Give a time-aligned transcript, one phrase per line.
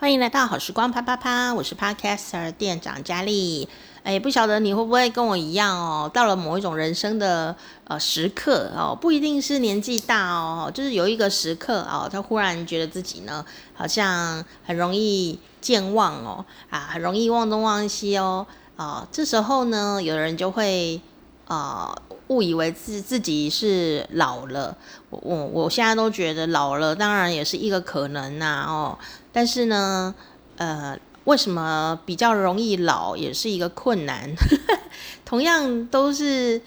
[0.00, 3.68] 欢迎来到好时光啪啪啪，我是 Podcaster 店长佳丽。
[4.02, 6.10] 哎，不晓得你会不会跟我一样哦？
[6.10, 13.44] 到了某一种人生的呃时刻哦，不一定是年纪大哦，就是有一个时刻哦，他忽然觉得自己呢，
[13.74, 18.46] 好像很容易健忘哦，啊，很容易忘东忘西哦，
[18.76, 20.98] 啊，这时候呢，有人就会
[21.46, 21.94] 啊。
[22.30, 24.76] 误以为自自己是老了，
[25.08, 28.96] 我我我现在都觉得老了，当然也是一个可能呐、哦，
[29.32, 30.14] 但是呢，
[30.56, 34.30] 呃，为什么比较容易老，也是一个困难？
[35.24, 36.60] 同样都是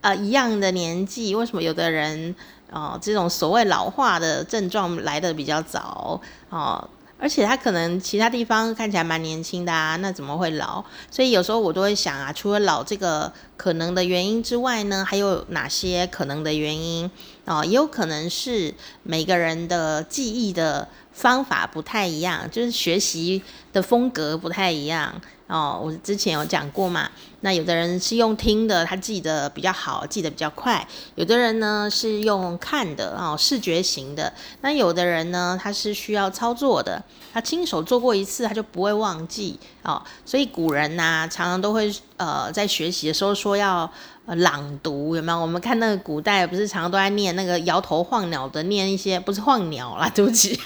[0.00, 2.34] 呃一样的年纪，为什么有的人
[2.68, 6.88] 哦、这种所谓老化的症状来的比较早哦？
[7.18, 10.84] 而且他可能其他地方看起来蛮年轻的啊，那怎么会老？
[11.10, 17.10] 所以有时候我都会想啊，除了老这个可能的原因之外呢，还有哪些可能的原因
[17.46, 17.64] 啊？
[17.64, 25.18] 也有可能是每个人的记忆的方法不太一样，就是学习的风格不太一样。
[25.46, 27.08] 哦，我之前有讲过嘛，
[27.40, 37.00] 那有的人是用听的，他记得比较好，记得比较快；有的人呢是用看的，哦，视觉型的；那有的人呢，他是需要操作的，
[37.32, 40.02] 他亲手做过一次，他就不会忘记哦。
[40.24, 43.88] 所以古人呐、常常都会呃在学习的时候说要
[44.26, 45.40] 呃朗读，有没有？
[45.40, 50.58] 我们看那个古代不是常常都在念那个摇头晃脑的念一些，不是晃鸟啦，对不起。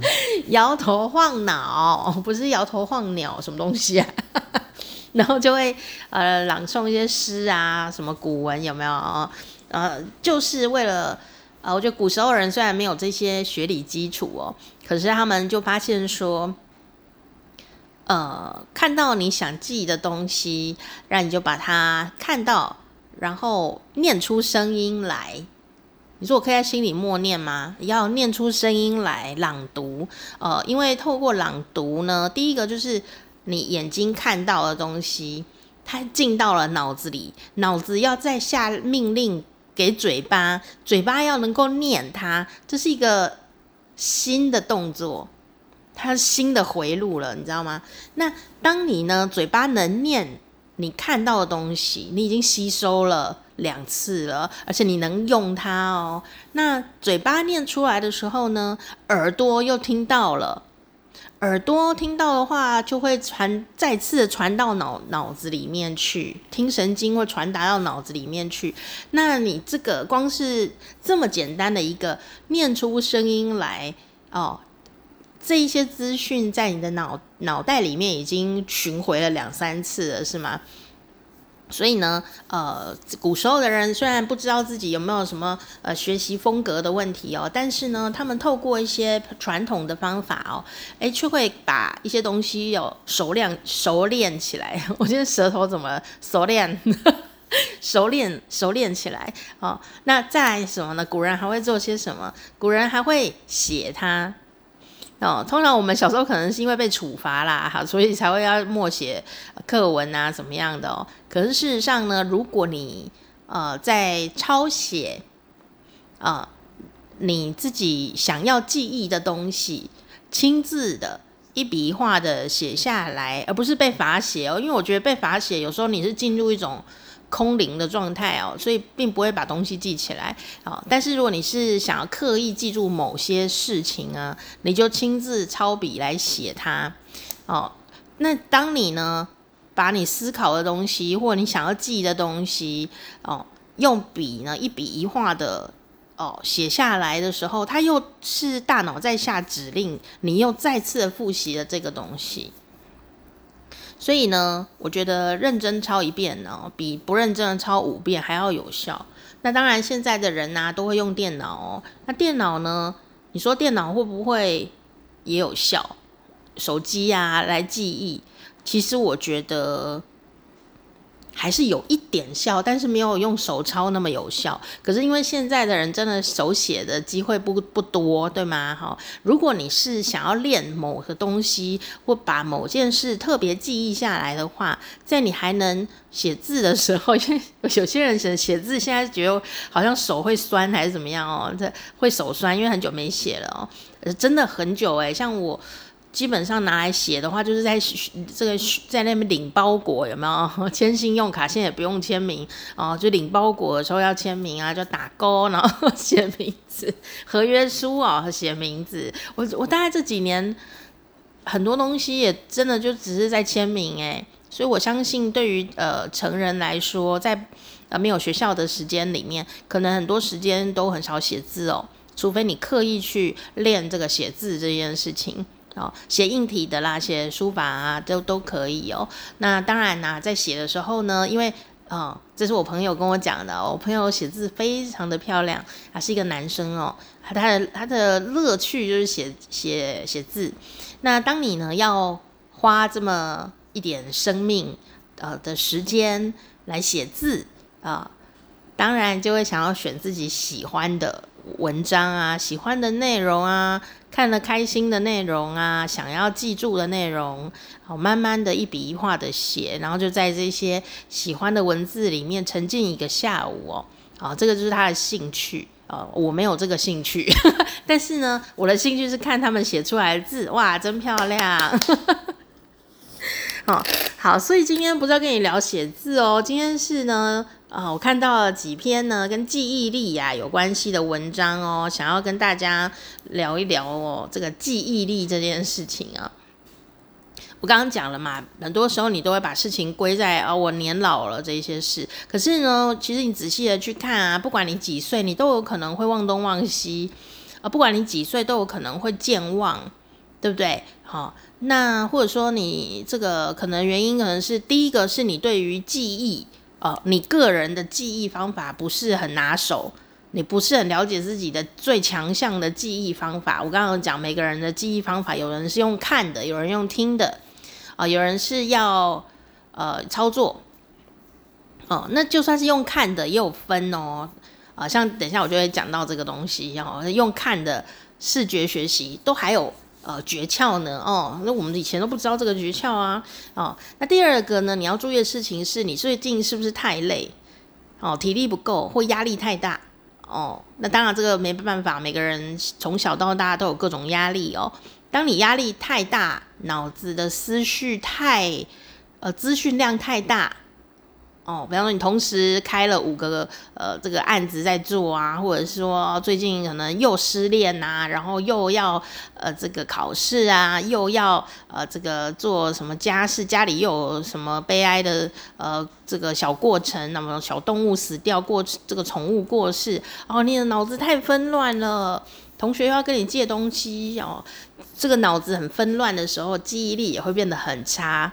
[0.48, 4.06] 摇头晃脑，不是摇头晃鸟，什么东西啊？
[5.12, 5.74] 然后就会
[6.10, 9.30] 呃朗诵一些诗啊，什么古文有没有？
[9.68, 11.18] 呃，就是为了
[11.60, 14.54] 呃，我觉得古时候人虽然没有这些学理基础哦，
[14.86, 16.54] 可是他们就发现说，
[18.06, 20.76] 呃，看到你想记的东西，
[21.08, 22.76] 让你就把它看到，
[23.18, 25.44] 然后念出声音来。
[26.22, 27.74] 你说我可以在心里默念吗？
[27.80, 30.06] 要念出声音来朗读，
[30.38, 33.02] 呃，因为透过朗读呢，第一个就是
[33.46, 35.44] 你眼睛看到的东西，
[35.84, 39.42] 它进到了脑子里，脑子要再下命令
[39.74, 43.38] 给嘴巴，嘴巴要能够念它，这是一个
[43.96, 45.28] 新的动作，
[45.92, 47.82] 它新的回路了，你知道吗？
[48.14, 50.38] 那当你呢，嘴巴能念
[50.76, 53.40] 你看到的东西，你已经吸收了。
[53.62, 56.22] 两次了，而且你能用它哦。
[56.52, 58.76] 那嘴巴念出来的时候呢，
[59.08, 60.62] 耳朵又听到了，
[61.40, 68.74] 耳朵听到的话就会传，再次传到脑脑子里面去，听神经会传达到脑子里面去。
[69.12, 70.70] 那你这个光是
[71.02, 72.18] 这么简单的一个
[72.48, 73.94] 念出声音来
[74.30, 74.60] 哦，
[75.44, 80.60] 这一些资讯在你的脑脑袋里面已经巡回了两三次了，是吗？
[81.72, 90.62] 所以呢，呃，古时候的人虽然不知道自己有没有什么呃学习风格的问题哦，但是呢，他们透过一些传统的方法哦，
[91.00, 94.80] 哎，却会把一些东西有熟练熟练起来。
[94.98, 96.78] 我觉得舌头怎么熟练？
[97.80, 99.78] 熟练熟练起来哦。
[100.04, 101.04] 那再什么呢？
[101.04, 102.32] 古人还会做些什么？
[102.58, 104.32] 古人还会写它。
[105.22, 109.22] 哦，通常我们小时候可能是因为被处罚啦，哈，所以才会要默写
[109.66, 111.06] 课文啊，怎么样的哦。
[111.28, 113.10] 可是事实上呢，如果你
[113.46, 115.22] 呃在抄写
[116.18, 116.48] 啊、
[117.18, 119.88] 你自己想要记忆的东西，
[120.30, 121.20] 亲自的
[121.54, 126.82] 一笔一画的写下来，而不是被罚写哦，因为我觉得被罚写有时候你是进入一种。
[127.32, 130.84] 空灵的状态哦，所以并不会把东西记起来哦。
[130.86, 136.92] 但是如果你是想要刻意记住某些事情啊，你就亲自抄笔来写它
[137.46, 137.72] 哦。
[138.18, 139.26] 那当你呢，
[139.74, 142.90] 把你思考的东西或你想要记的东西
[143.22, 143.46] 哦，
[143.76, 145.72] 用笔呢一笔一画的
[146.16, 152.52] 哦写下来的时候，它又是大脑在下指令，你又再次复习了这个东西。
[154.02, 159.06] 所以呢，我觉得认真抄一遍呢，比不认真的抄五遍还要有效。
[159.42, 161.82] 那当然，现在的人呢，都会用电脑哦。
[162.06, 162.92] 那电脑呢，
[163.30, 164.72] 你说电脑会不会
[165.22, 165.94] 也有效？
[166.56, 168.20] 手机呀，来记忆，
[168.64, 170.02] 其实我觉得。
[171.34, 174.60] 还是有一点效，但是没有用手抄那么有效。
[174.82, 178.76] 可是因为现在的人真的手写的机会不不多，对吗？
[178.78, 187.40] 好，如果你是想要练某个东西，或把某件事特别记忆下来的话，在你还能写字的时候， 因为
[187.74, 195.58] 有些人写写字现在觉得好像手会酸还是怎么样哦，这会手酸，因为很久没写了哦，真的很久诶，像我。
[196.12, 197.78] 基本上拿来写的话，就是在
[198.36, 198.52] 这个
[198.86, 200.26] 在那边领包裹有没
[200.58, 200.68] 有？
[200.68, 206.92] 签信用卡现在也不用签名哦，就领包裹的时候要签名啊，就打勾，然后写名字，
[207.24, 209.10] 合约书啊、哦，写名字。
[209.34, 210.54] 我我大概这几年
[211.44, 217.48] 很多东西也真的就只是在签名诶，所以我相信对于呃成人来说，在
[217.88, 225.46] 呃没有学校的时间里面，可能很多时间都很少写字哦，除非你刻意去练这个写字这件事情。
[225.74, 229.08] 哦，写硬体的啦，写书法啊，都都可以哦。
[229.38, 231.52] 那当然啦，在写的时候呢，因为
[231.88, 240.52] 哦，这是我朋友跟我讲的，我朋友写字非常的漂亮，他是一个男生哦，他的他的乐趣就是写写写字。
[241.00, 242.20] 那当你呢要
[242.50, 244.76] 花这么一点生命
[245.20, 246.32] 呃的时间
[246.66, 247.46] 来写字
[247.82, 248.10] 啊，
[248.76, 251.24] 当然就会想要选自己喜欢的。
[251.58, 253.80] 文章啊，喜欢的内容啊，
[254.10, 257.50] 看了开心的内容啊，想要记住的内容，
[257.84, 263.84] 好，慢慢的一笔一画的写，然后就在这些喜欢的文字里面沉浸一个下午哦，
[264.18, 267.30] 好，这个就是他的兴趣哦，我没有这个兴趣，
[267.86, 271.60] 但是呢，我的兴趣是看他们写出来的字，哇，真漂亮。
[273.64, 273.80] 哦
[274.18, 282.92] 好，所以今天不是要跟你聊写字哦，今天是呢，啊、我看到了几篇呢跟记忆力呀、啊、有关系的文章哦，想要跟大家
[283.30, 286.30] 聊一聊哦，这个记忆力这件事情啊。
[287.60, 297.10] 我刚刚讲了嘛，很多时候你都会把事情归在啊、哦，我年老了这些事，可是呢，其实你仔细的去看啊，不管你几岁，你都有可能会忘东忘西
[297.62, 299.90] 啊，不管你几岁，都有可能会健忘。
[300.42, 300.82] 对不对？
[301.04, 306.44] 好，那或者说你这个可能原因可能是第一个是你对于记忆，
[306.82, 309.92] 呃，你个人的记忆方法不是很拿手，
[310.32, 313.62] 你不是很了解自己的最强项的记忆方法。
[313.62, 317.38] 我刚刚讲每个人的记忆方法，有人是用看的，有人用听的，
[317.94, 319.24] 啊、有人是要
[319.70, 320.60] 呃操作，
[321.86, 324.28] 哦、那就算是用看的也有分哦，
[324.74, 327.84] 啊、像等一下我就会讲到这个东西，然后用看的
[328.18, 329.72] 视觉学习都还有。
[330.02, 331.00] 呃，诀窍呢？
[331.04, 333.22] 哦，那我们以前都不知道这个诀窍啊。
[333.54, 337.30] 哦，那第二个呢，你要注意的事情是你最近是不是太累？
[338.00, 339.80] 哦，体力不够或压力太大？
[340.26, 344.72] 哦，那当然这个没办法，每个人从小到大都有各种压力哦。
[345.10, 348.66] 当你压力太大，脑子的思绪太，
[349.20, 350.56] 呃，资讯量太大。
[351.44, 359.02] 哦，比方说你同时开了五个呃这个案子在做啊，或者说最近可能又失恋呐、然后又要
[359.34, 372.22] 呃这个考试啊，又要呃这个做什么家事，家里又有什么悲哀的呃这个小过程，那么小动物死掉过，这个宠物过世，哦，你的脑子太纷乱了，
[372.56, 374.44] 同学又要跟你借东西哦，
[374.96, 378.32] 这个脑子很纷乱的时候，记忆力也会变得很差。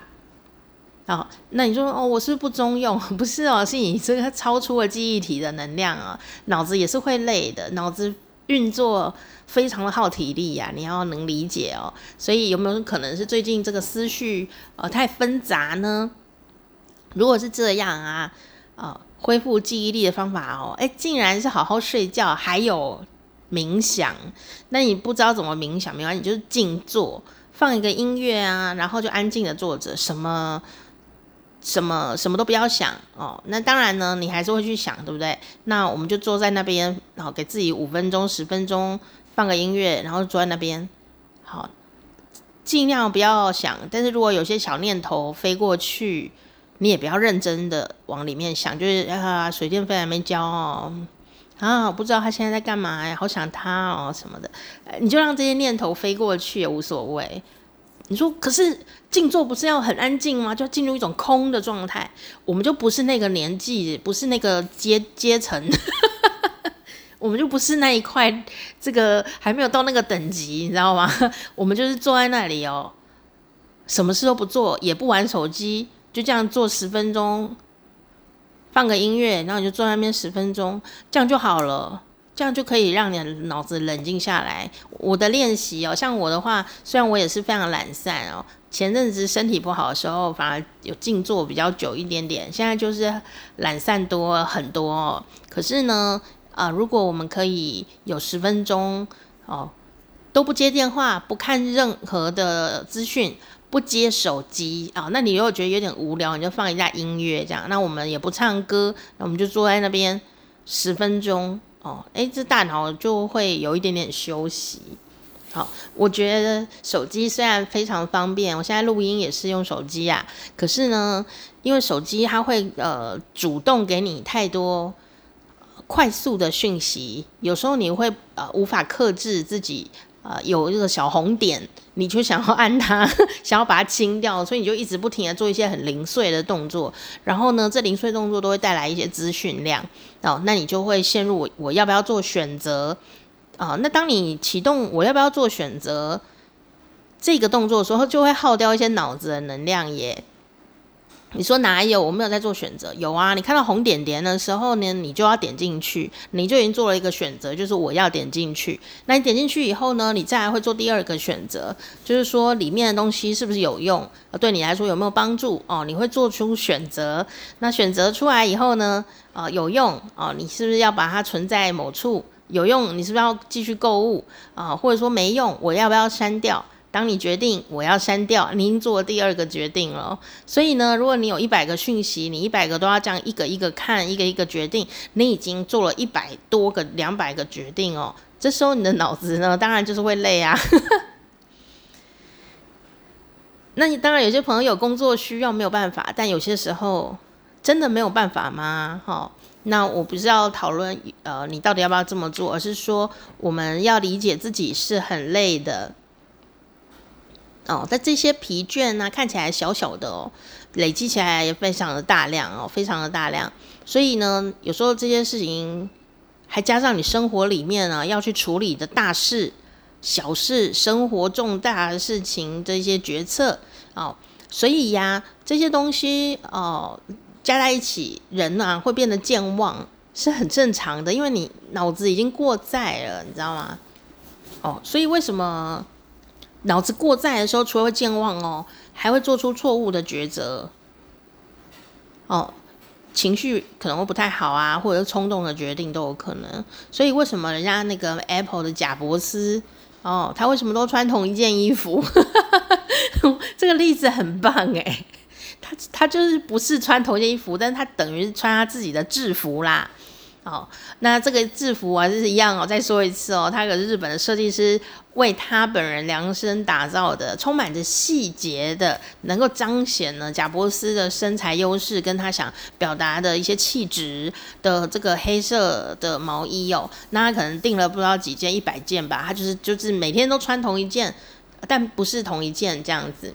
[1.10, 3.00] 哦，那你说哦，我是不是不中用？
[3.18, 8.14] 不是哦，是你这个超出了记忆体的能量啊，脑子也是会累的，脑子
[8.46, 9.12] 运作
[9.48, 11.92] 非常的耗体力呀，你要能理解哦。
[12.20, 16.12] 所以有没有可能是最近这个思绪呃太纷杂呢？
[17.16, 18.32] 如果是这样啊，
[18.76, 23.04] 啊，恢复记忆力的方法哦，诶，竟然是好好睡觉，还有
[23.52, 24.16] 冥想。
[24.70, 30.62] 那你不知道怎么冥想没关系，你就是静坐，放一个音乐啊，然后就安静的坐着，什么。
[31.62, 35.38] 什么什么都不要想哦，那当然呢，你还是会去想，对不对？
[35.66, 39.00] 那我们就坐在那边，然后给自己五分钟、十分钟
[39.36, 40.88] 放个音乐，然后坐在那边，
[41.44, 41.70] 好，
[42.64, 43.78] 尽量不要想。
[43.92, 46.32] 但是如果有些小念头飞过去，
[46.78, 50.94] 你也不要认真的往里面想，就是啊，水电费还没交哦，
[51.60, 54.50] 啊，不知道他现在在干嘛呀，好想他哦什么的，
[55.02, 57.44] 你就让这些念头飞过去也无所谓。
[58.10, 58.78] 你说，可是
[59.12, 60.54] 静坐不是要很安静吗？
[60.54, 62.10] 就要进入一种空的状态。
[62.44, 65.64] 我们就不是那个年纪，不是那个阶阶层，
[67.20, 68.44] 我们就不是那一块，
[68.82, 71.08] 这个还没有到那个等级，你知道吗？
[71.54, 72.92] 我们就是坐在那里哦，
[73.86, 77.56] 什么事都不做，也不玩手机，就这样坐十分钟，
[78.72, 82.02] 放个音乐，然后你就坐在那边十分钟，这样就好了。
[82.40, 84.72] 这样就可以让你脑子冷静下来。
[84.92, 92.50] 我的练习哦，像我的话，虽然我也是非常懒散哦，前阵子身体不好的时候，反而有静坐比较久一点点。
[92.50, 93.14] 现在就是
[93.58, 95.22] 懒散多很多哦。
[95.50, 99.06] 可是呢，啊、呃，如果我们可以有十分钟
[99.46, 99.70] 哦，
[100.32, 103.36] 都不接电话，不看任何的资讯，
[103.70, 107.66] 不接手机啊、那你如果觉得有点无聊，你就放一下音乐这样。
[107.68, 110.22] 那我们也不唱歌，那我们就坐在那边
[110.66, 111.60] 十分钟。
[111.82, 114.82] 哦，诶，这大脑就会有一点点休息，
[115.54, 120.26] 好，我觉得手机虽然非常方便，我现在录音也是用手机啊。
[120.58, 121.26] 可是呢，
[121.64, 124.94] 因为手机它会呃主动给你太多
[125.88, 129.90] 快速的讯息，有时候你会呃无法克制自己
[130.24, 131.62] 呃有一个小红点，
[131.96, 133.10] 你就想要按它，
[133.44, 136.94] 想要把它清掉，所以你就一直不停的做一些很零碎的动作。
[137.24, 139.84] 然后呢，这零碎动作都会带来一些资讯量
[140.22, 142.96] 哦，那你就会陷入我我要不要做选择？
[143.58, 146.22] 啊、那当你启动我要不要做选择
[147.20, 150.24] 这个动作的时候，就会耗掉一些脑子的能量耶。
[151.34, 152.02] 你说哪有？
[152.02, 152.94] 我没有在做选择。
[152.96, 158.80] 有啊，你看到红点点的时候呢，你就要点进去，你就已经做了一个选择，就是我要点进去。
[159.06, 164.10] 那你点进去以后呢，你再来会做第二个选择，就是说里面的东西是不是有用，
[164.40, 165.62] 对你来说有没有帮助？
[165.68, 167.26] 哦，你会做出选择。
[167.60, 172.26] 那选择出来以后呢，啊、呃，有用哦，你是不是要把它存在某处？
[172.48, 174.76] 有用，你是不是要继续购物啊？
[174.76, 176.66] 或者说没用，我要不要删掉？
[176.92, 180.18] 当你决定我要删掉，你已经做了第二个决定了。
[180.46, 188.14] 所以呢，如果你有一百个讯息，你一百个都要这样一个一个看，一个一个决定，你已经做了一百多个、两百个决定哦。
[188.40, 190.58] 这时候你的脑子呢，当然就是会累啊。
[193.76, 197.16] 那你当然有些朋友有工作需要没有办法，但有些时候
[197.62, 199.00] 真的没有办法吗？
[199.06, 199.32] 哈。
[199.64, 205.94] 那我不是要讨论，呃，你到底要不要这么做，而是说我们要理解自己是很累的，
[207.70, 210.32] 哦，在这些疲倦呢，看起来小小的哦，
[210.74, 213.52] 累积起来也非常的大量哦，非常的大量，
[213.86, 215.90] 所以呢，有时候这些事情
[216.48, 219.54] 还加上你生活里面呢要去处理的大事、
[220.02, 223.60] 小事、生活重大的事情这些决策
[223.94, 224.16] 哦，
[224.50, 227.00] 所以呀，这些东西哦。
[227.42, 233.80] 加在一起，人啊会变得健忘，是很正常的，因为你脑子已经过载了，你知道吗？
[234.62, 235.84] 哦，所以为什么
[236.64, 240.70] 脑子过载的时候，除了会健忘哦，还会做出错误的抉择？
[242.28, 242.54] 哦，
[243.14, 246.64] 情绪可能会不太好啊，或者是冲动的决定都有可能。
[246.92, 249.62] 所以为什么人家那个 Apple 的贾伯斯
[250.02, 252.04] 哦，他为什么都穿同一件衣服？
[253.58, 255.06] 这个例子很棒诶。
[255.62, 259.90] 他他就是不是穿同一件衣服，但他等于穿他自己的制服啦。
[260.46, 260.68] 哦，
[261.00, 262.66] 那这个制服啊，就是一样哦。
[262.66, 264.80] 再说一次哦，他可是日本的设计师
[265.16, 274.32] 为他本人量身打造的，充满着细节的，能够彰显呢贾伯斯的身材优势，跟他想表达的一些气质
[274.64, 276.90] 的这个黑色的毛衣哦。
[277.10, 279.26] 那他可能订了不知道几件，一百件吧。
[279.28, 281.14] 他就是就是每天都穿同一件，
[281.68, 283.34] 但不是同一件这样子。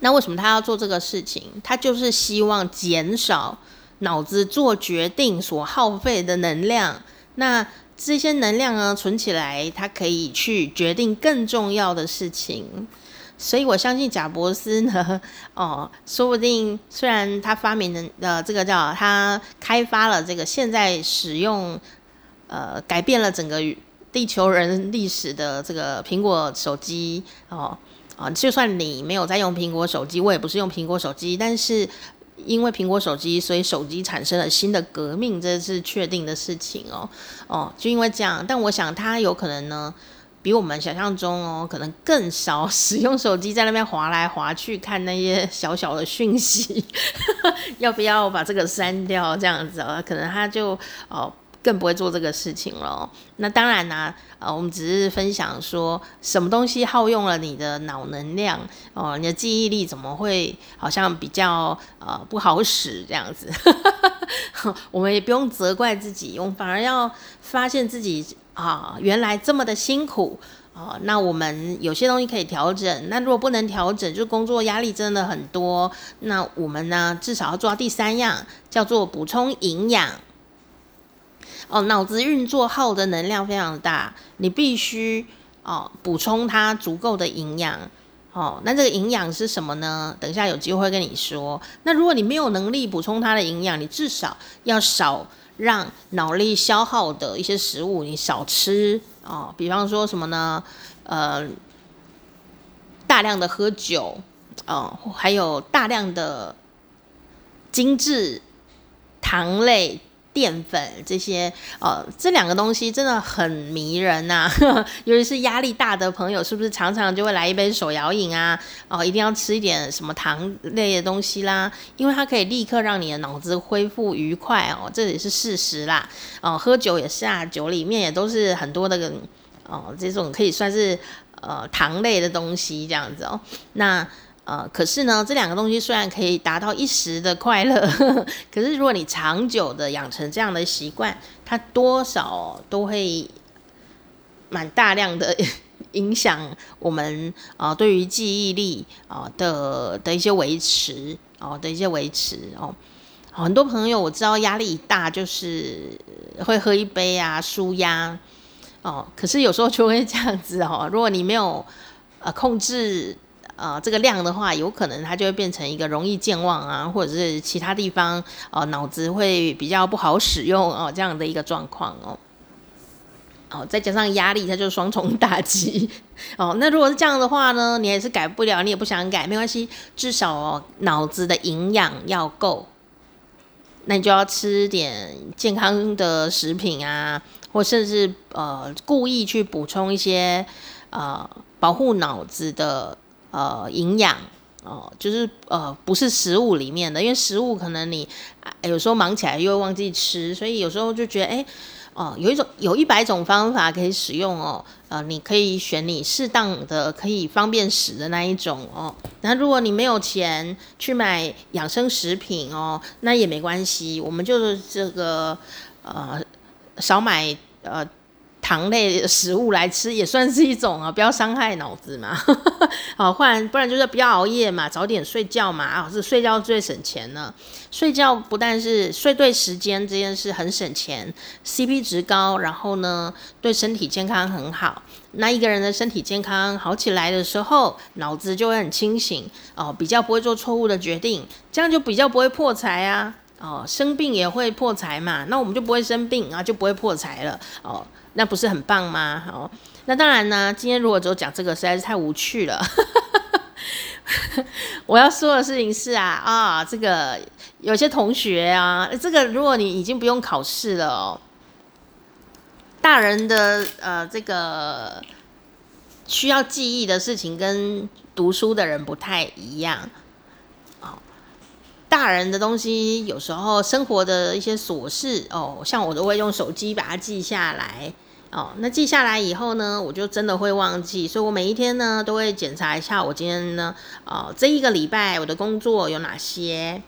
[0.00, 1.50] 那为什么他要做这个事情？
[1.64, 3.58] 他就是希望减少
[4.00, 7.02] 脑子做决定所耗费的能量。
[7.36, 12.86] 那这些能量呢，存起来，它可以去决定更重要的事情。
[13.38, 15.20] 所以我相信贾伯斯呢，
[15.54, 21.78] 哦，说不定虽然他发明的呃这个叫他开发了这个现在使用
[22.46, 23.60] 呃改变了整个
[24.10, 27.76] 地球人历史的这个苹果手机哦。
[28.16, 31.86] 啊，就算你没有在用苹果手机，我也不是用苹果手机，但是
[32.44, 37.08] 因为苹果手机，所以手机产生了新的革命，这是确定的事情哦。
[37.46, 39.92] 哦，就因为这样，但我想他有可能呢，
[40.42, 46.84] 比我们想象中哦，可能更少使用手机，在那边滑来滑去看那些小小的讯息，
[47.78, 49.36] 要不要把这个删掉？
[49.36, 50.78] 这样子啊，可能他就
[51.08, 51.32] 哦。
[51.66, 53.10] 更不会做这个事情了。
[53.38, 58.60] 那当然呢、啊，呃，我们只是分享说，什么东西耗用了你的脑能量
[58.94, 63.50] 哦、你的记忆力怎么会好像比较呃不好使这样子？
[64.92, 70.38] 我们也不用责怪自己，我们反而要发现自己啊、原来这么的辛苦
[70.72, 73.08] 啊、那我们有些东西可以调整。
[73.08, 75.90] 那如果不能调整，就工作压力真的很多。
[76.20, 80.08] 那我们呢，至少要做到第三样，叫做补充营养。
[81.68, 85.26] 哦，脑子运作耗的能量非常大，你必须
[85.62, 87.78] 哦补充它足够的营养。
[88.32, 90.14] 哦，那这个营养是什么呢？
[90.20, 91.58] 等一下有机会跟你说。
[91.84, 99.54] 那如果你没有能力补充它的营养，你至少要少让脑力消耗的一些食物你少吃哦。
[99.56, 100.62] 比方说什么呢？
[101.04, 101.48] 呃，
[103.06, 104.18] 大量的喝酒，
[104.66, 106.54] 哦，还有大量的
[107.72, 108.42] 精致
[109.22, 109.98] 糖类。
[110.36, 111.50] 淀粉这些，
[111.80, 114.52] 呃，这两个东西真的很迷人呐。
[115.04, 118.60] 尤其是压力大的朋友，是不是常常就会来一杯手摇饮啊？
[118.86, 126.06] 哦，一定要吃一点什么糖类的东西啦，因为它可以立刻让你的脑子恢复愉快哦，这也是事实啦。
[126.42, 129.10] 哦，喝酒也是啊，酒里面也都是很多的
[129.66, 130.98] 哦，这种可以算是
[131.40, 133.40] 呃糖类的东西这样子哦。
[133.72, 134.06] 那
[134.46, 137.80] 呃，可是呢，这两个东西虽然可以达到一时的快乐，
[138.48, 143.28] 可是如果你长久的养成这样的习惯，它多少都会
[144.48, 145.36] 蛮大量的
[145.92, 146.48] 影响
[146.78, 152.72] 我们啊、呃，对于记忆力啊、的的一些维持哦、的一些维持哦。
[153.32, 155.90] 很多朋友我知道压力大就是
[156.44, 158.16] 会喝一杯啊舒压
[158.82, 160.88] 哦，可是有时候就会这样子哦。
[160.92, 161.66] 如果你没有
[162.20, 163.16] 呃控制
[163.56, 172.18] 呃这个量的话，有可能它就会变成一个容易健忘啊，或者是其他地方哦脑子会比较不好使用哦这样的一个状况哦。
[173.48, 175.88] 哦，再加上压力，它就双重打击
[176.36, 176.56] 哦。
[176.58, 182.66] 那如果是这样的话呢，你也是改不了，你也不想改，没关系，至少哦脑子的营养要够。
[183.84, 187.22] 那你就要吃点健康的食品啊，
[187.52, 190.44] 或甚至呃故意去补充一些
[190.90, 192.98] 呃保护脑子的
[193.30, 194.16] 呃营养
[194.64, 198.08] 哦，就是呃不是食物里面的，因为食物可能你
[198.62, 201.36] 有时候忙起来又会忘记吃，所以有时候就觉得哎。
[201.36, 201.46] 诶
[201.98, 208.94] 哦，有一种有一百种方法可以使用哦，呃，你可以选你适当的可以方便使的那一种哦。
[209.22, 215.38] 那如果你没有钱去买养生食品哦，那也没关系，我们就是这个
[215.84, 216.20] 呃
[216.76, 217.88] 少买呃。
[218.46, 222.16] 糖类食物来吃也算是一种啊，不要伤害脑子嘛。
[222.96, 225.64] 好，不然不然就是不要熬夜嘛，早点睡觉嘛。
[225.64, 227.34] 啊，是睡觉最省钱呢。
[227.72, 231.12] 睡觉不但是睡对时间这件事很省钱
[231.44, 234.80] ，CP 值高，然后呢对身体健康很好。
[235.18, 243.12] 那一个人的身体健康好起来的时候，脑子就会很清醒哦，比较不会做错误的决定，这样就比较不会破财啊。
[243.38, 247.86] 哦，生病也会破财嘛，那我们就不会生病啊，就不会破财了哦。
[248.14, 249.22] 那不是很棒吗？
[249.30, 249.50] 哦，
[249.84, 250.50] 那当然呢。
[250.54, 252.58] 今天如果只有讲这个，实在是太无趣了。
[254.86, 257.20] 我要说的事情是啊啊，这个
[257.60, 261.20] 有些同学啊，这个如果你已经不用考试了哦，
[262.80, 265.02] 大人的呃这个
[266.06, 269.78] 需要记忆的事情跟读书的人不太一样。
[271.88, 277.92] 大人的东西有时候生活的一些琐事哦，像我都会用手机把它记下来。
[278.32, 286.82] 哦，那记下来以后呢，我就真的会忘记，所以我每一天呢都会检查一下我今天呢，哦，这一个礼拜我的工作有哪些，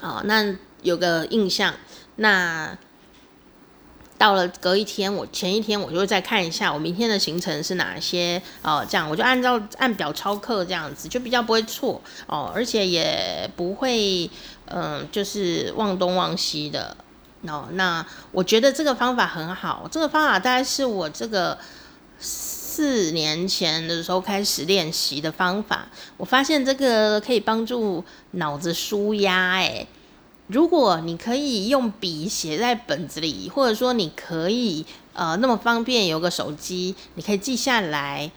[0.00, 1.74] 哦，那有个印象。
[2.16, 2.78] 那
[4.18, 14.28] 到了隔一天，我前一天我就会再看一下我明天的行程是哪些，哦，这样我就按照按表抄课这样子，就比较不会错哦，而且也不会
[14.66, 16.96] 嗯，就是忘东忘西的。
[17.46, 19.88] 哦，那我觉得这个方法很好。
[19.92, 21.56] 这个方法大概是我这个
[22.18, 25.86] 四年前的时候开始练习的方法。
[26.16, 29.52] 我发现这个可以帮助脑子舒压。
[29.52, 29.86] 哎，
[30.48, 38.30] 如果你可以用笔写在本子里，或者说你可以呃那么方便有个手机，你可以记下来。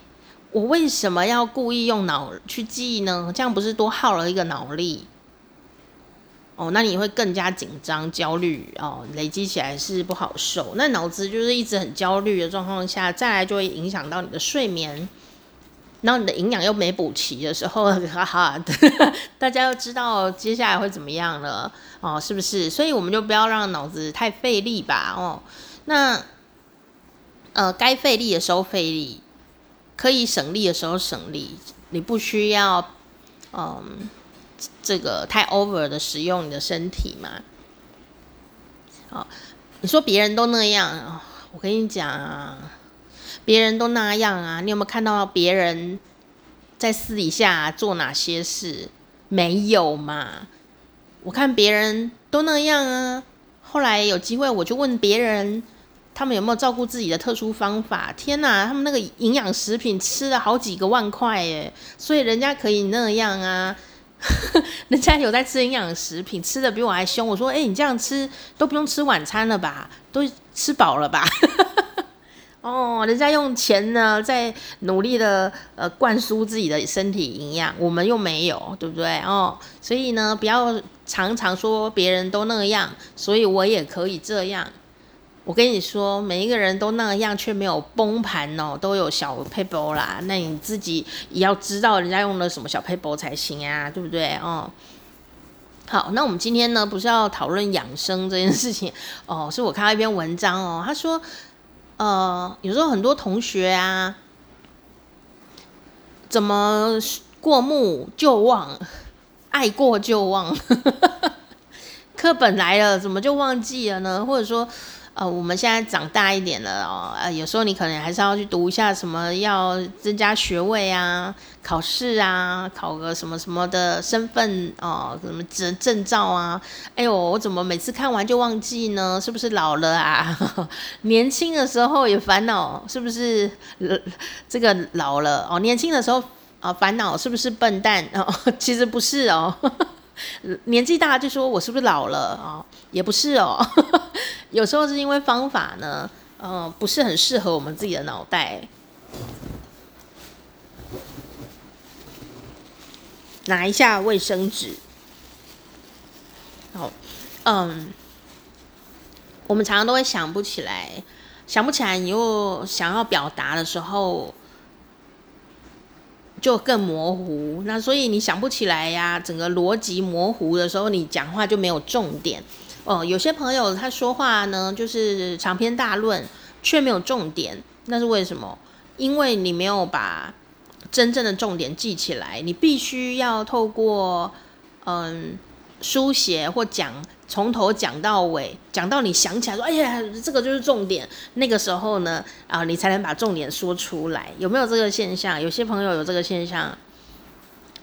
[0.52, 3.32] 我为什么要故意用脑去记呢？
[3.34, 5.06] 这样不是多耗了一个脑力？
[6.58, 10.74] 哦，那你会更加紧张、焦虑哦，累积起来是不好受。
[10.76, 15.08] 那脑子就是一直很焦虑的状况下，再来就会影响到你的睡眠，
[16.02, 18.60] 然后你的营养又没补齐的时候， 哈哈，
[19.40, 22.70] 大家要知道接下来会怎么样了哦，是不是？
[22.70, 25.14] 所以我们就不要让脑子太费力吧。
[25.18, 25.42] 哦，
[25.86, 26.22] 那
[27.54, 29.22] 呃，该费力的时候费力，
[29.96, 31.58] 可以省力的时候省力，
[31.90, 32.92] 你不需要
[33.54, 34.10] 嗯。
[34.84, 37.30] 这个太 over 的使用你的身体嘛？
[39.10, 39.26] 好，
[39.82, 41.20] 你说别人都那样，
[41.52, 42.58] 我跟你讲啊，
[43.46, 46.00] 别人都那样啊，你有没有看到别人
[46.78, 48.90] 在私底下做哪些事？
[49.30, 50.48] 没有嘛？
[51.24, 53.24] 我看别人都那样啊，
[53.62, 55.64] 后来有机会我就问别人，
[56.14, 58.14] 他们有没有照顾自己的特殊方法？
[58.18, 63.76] 天哪，他们那个营养食品吃了好几个万块耶，所以人家可以那样啊。
[64.90, 67.28] 人家有在吃营养食品，吃的比我还凶。
[67.28, 69.90] 我说：“哎、你这样吃都不用吃晚餐了吧？
[70.12, 70.22] 都
[70.54, 71.26] 吃饱了吧？”
[72.62, 79.20] 哦，人家用钱呢在努力的呃灌输自己的身体营养，我们又没有，对不对？
[79.22, 84.68] 哦，所以呢，不要常常说别人都那样，所以我也可以这样。
[85.44, 90.20] 我跟你说，每一个人都那样，却没有崩盘哦，都有小撇步啦。
[90.26, 94.36] 那你自己也要知道人家用了什么小撇步才行啊，对不对？
[94.36, 94.70] 哦，
[95.90, 98.94] 好，那我们今天呢，不是要讨论养生这件事情
[99.26, 101.20] 哦，是我看到一篇文章哦，他说，
[102.02, 104.16] 呃，有时候很多同学啊，
[106.28, 106.98] 怎么
[107.40, 108.76] 过目就忘，
[109.52, 110.58] 爱过就忘，
[112.18, 114.26] 课本来了，怎么就忘记了呢？
[114.26, 114.68] 或者说，
[115.14, 126.60] 呃，我们现在长大一点了哦，呃，有时候你可能还是要去读一下什么，要增加学位啊，考试啊，考个什么什么的身份哦，什么证证照啊。
[126.96, 129.20] 哎呦，我怎么每次看完就忘记呢？
[129.22, 130.38] 是不是老了啊？
[131.04, 133.52] 年轻的时候也烦恼，是不是
[134.48, 135.60] 这个老了哦？
[135.60, 136.24] 年轻的时候
[136.62, 138.26] 啊，烦恼是不是笨蛋哦？
[138.58, 139.54] 其实不是哦。
[140.66, 142.64] 年纪大就说我是不是老了哦？
[142.92, 143.60] 也不是哦，
[144.52, 148.68] 有时候是因为方法呢，呃，不是很适合我们自己的脑袋。
[153.46, 154.76] 拿一下卫生纸。
[156.74, 156.92] 好，
[157.44, 157.92] 嗯，
[159.48, 161.04] 我们常常都会想不起来，
[161.48, 164.34] 想不起来，你又想要表达的时候。
[166.40, 172.44] 就更模糊，那所以你想不起来呀，整个逻辑模糊的时候，你讲话就没有重点。
[172.84, 176.24] 哦，有些朋友他说话呢，就是长篇大论，
[176.64, 178.58] 却没有重点，那是为什么？
[178.98, 180.34] 因为你没有把
[180.92, 184.32] 真正的重点记起来，你必须要透过
[184.86, 185.38] 嗯。
[185.84, 186.94] 书写或讲，
[187.28, 191.10] 从头讲到尾，讲到你想起来说，哎呀，这个就是重点。
[191.34, 194.32] 那个时候呢，啊，你才能把重点说出来。
[194.38, 195.42] 有没有这个现象？
[195.42, 196.78] 有些朋友有这个现象，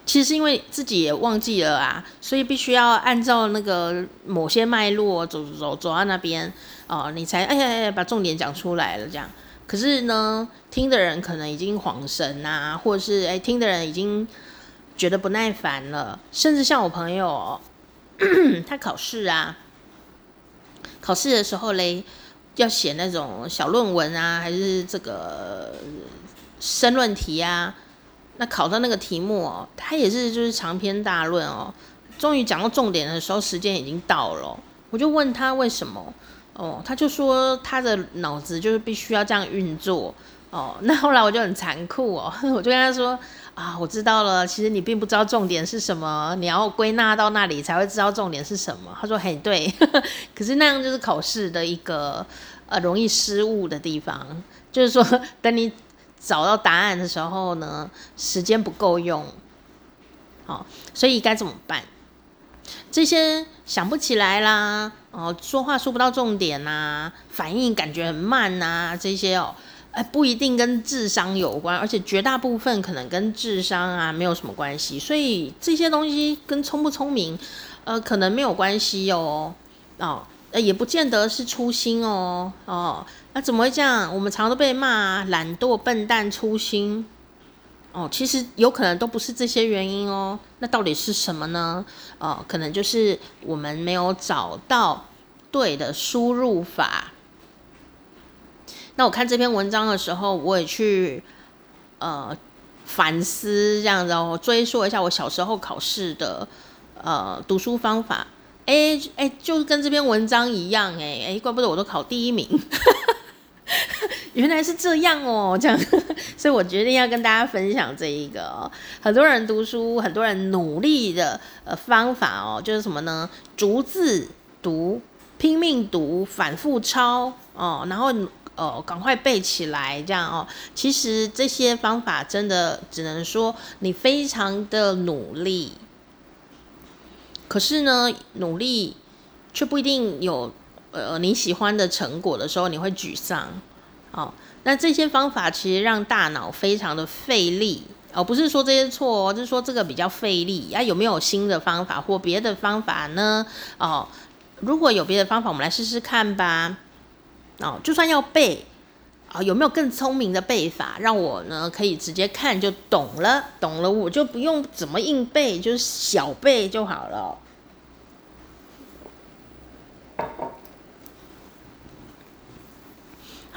[0.09, 6.51] 其实是因为自己也忘记了啊，所以必须要按照那个某些脉络走走走到那边，
[6.87, 9.29] 哦，你才哎呀哎呀把重点讲出来了这样。
[9.67, 14.27] 可是呢，听的人可能已经恍神啊，或者是哎听的人已经
[14.97, 17.61] 觉得不耐烦了，甚至像我朋友。
[18.67, 19.55] 他考试啊，
[20.99, 22.03] 考试的时候嘞，
[22.55, 25.75] 要写那种小论文啊，还是这个
[26.59, 27.75] 申论题啊？
[28.39, 31.71] 那考到那个题目哦，他也是就是长篇大论哦。
[32.17, 36.13] 终于讲到重点的时候，时间已经到了，我就问他为什么
[36.53, 40.13] 哦，他就说他的脑子就是必须要这样运作
[40.49, 40.75] 哦。
[40.81, 43.19] 那后来我就很残酷哦， 我就跟他说。
[43.55, 44.47] 啊，我知道了。
[44.47, 48.97] 其实你并不知道重点是什么，你要归纳到那里才会知道重点是什么。
[49.01, 49.69] 他说：“嘿，对。
[50.33, 52.25] ”可是那样就是考试的一个
[52.67, 54.25] 呃容易失误的地方，
[54.71, 55.03] 就是说
[55.41, 55.69] 等你
[56.19, 59.25] 找到答案的时候呢，时间不够用。
[60.45, 61.83] 好，所以该怎么办？
[62.91, 69.55] 这些想不起来啦，哦，说话说不到重点呐、啊，反应感觉很慢呐、啊，这些哦。
[69.91, 77.37] 哎，不一定跟智商有关，而且绝大部分可能跟智商啊没有什么关系，所以这些东西跟聪不聪明，
[77.85, 79.51] 呃，可能没有关系哦，
[79.97, 83.03] 哦，呃，也不见得是粗心哦，哦，
[83.41, 84.13] 怎么会这样？
[84.13, 87.05] 我们常常都被骂懒惰、笨蛋、粗心，
[87.91, 91.85] 哦，其实有可能都不是这些原因哦，那到底是什么呢？
[92.17, 95.05] 哦，可能就是我们没有找到
[95.51, 97.11] 对的输入法。
[98.95, 101.23] 那我看这篇文章的时候，我也去
[101.99, 102.35] 呃
[102.85, 106.47] 反思这样子，哦追溯一下我小时候考试的
[107.01, 108.27] 呃读书方法。
[108.65, 112.47] 哎哎，就跟这篇文章一样，哎哎，怪不得我都考第一名，
[114.33, 115.79] 原来是这样哦，这样，
[116.37, 118.69] 所以我决定要跟大家分享这一个。
[119.01, 123.29] 很多人读书，很多人努力的呃方法哦，就是什么呢？
[123.55, 124.27] 逐字
[124.61, 125.01] 读，
[125.37, 128.13] 拼命读，反复抄哦，然后。
[128.61, 130.45] 哦，赶快背起来，这样哦。
[130.75, 135.71] 其实这些方法真的只能说你非常的努力，
[137.47, 138.97] 可是呢，努力
[139.53, 140.51] 却不一定有
[140.91, 143.47] 呃你喜欢的成果的时候，你会沮丧。
[144.11, 150.73] 哦，那这些方法其实让大脑非常的费力，哦，不是说这些错哦，就是说这个比较费力。
[150.73, 153.45] 啊，有没有新的方法或别的方法呢？
[153.77, 154.07] 哦，
[154.61, 156.75] 如果有别的方法，我们来试试看吧。
[157.59, 158.65] 哦，就算要背，
[159.31, 163.45] 啊，有没有更聪明的背法，让我呢可以直接看就懂了？
[163.59, 167.37] 懂了，我就不用怎么硬背，就是小背就好了。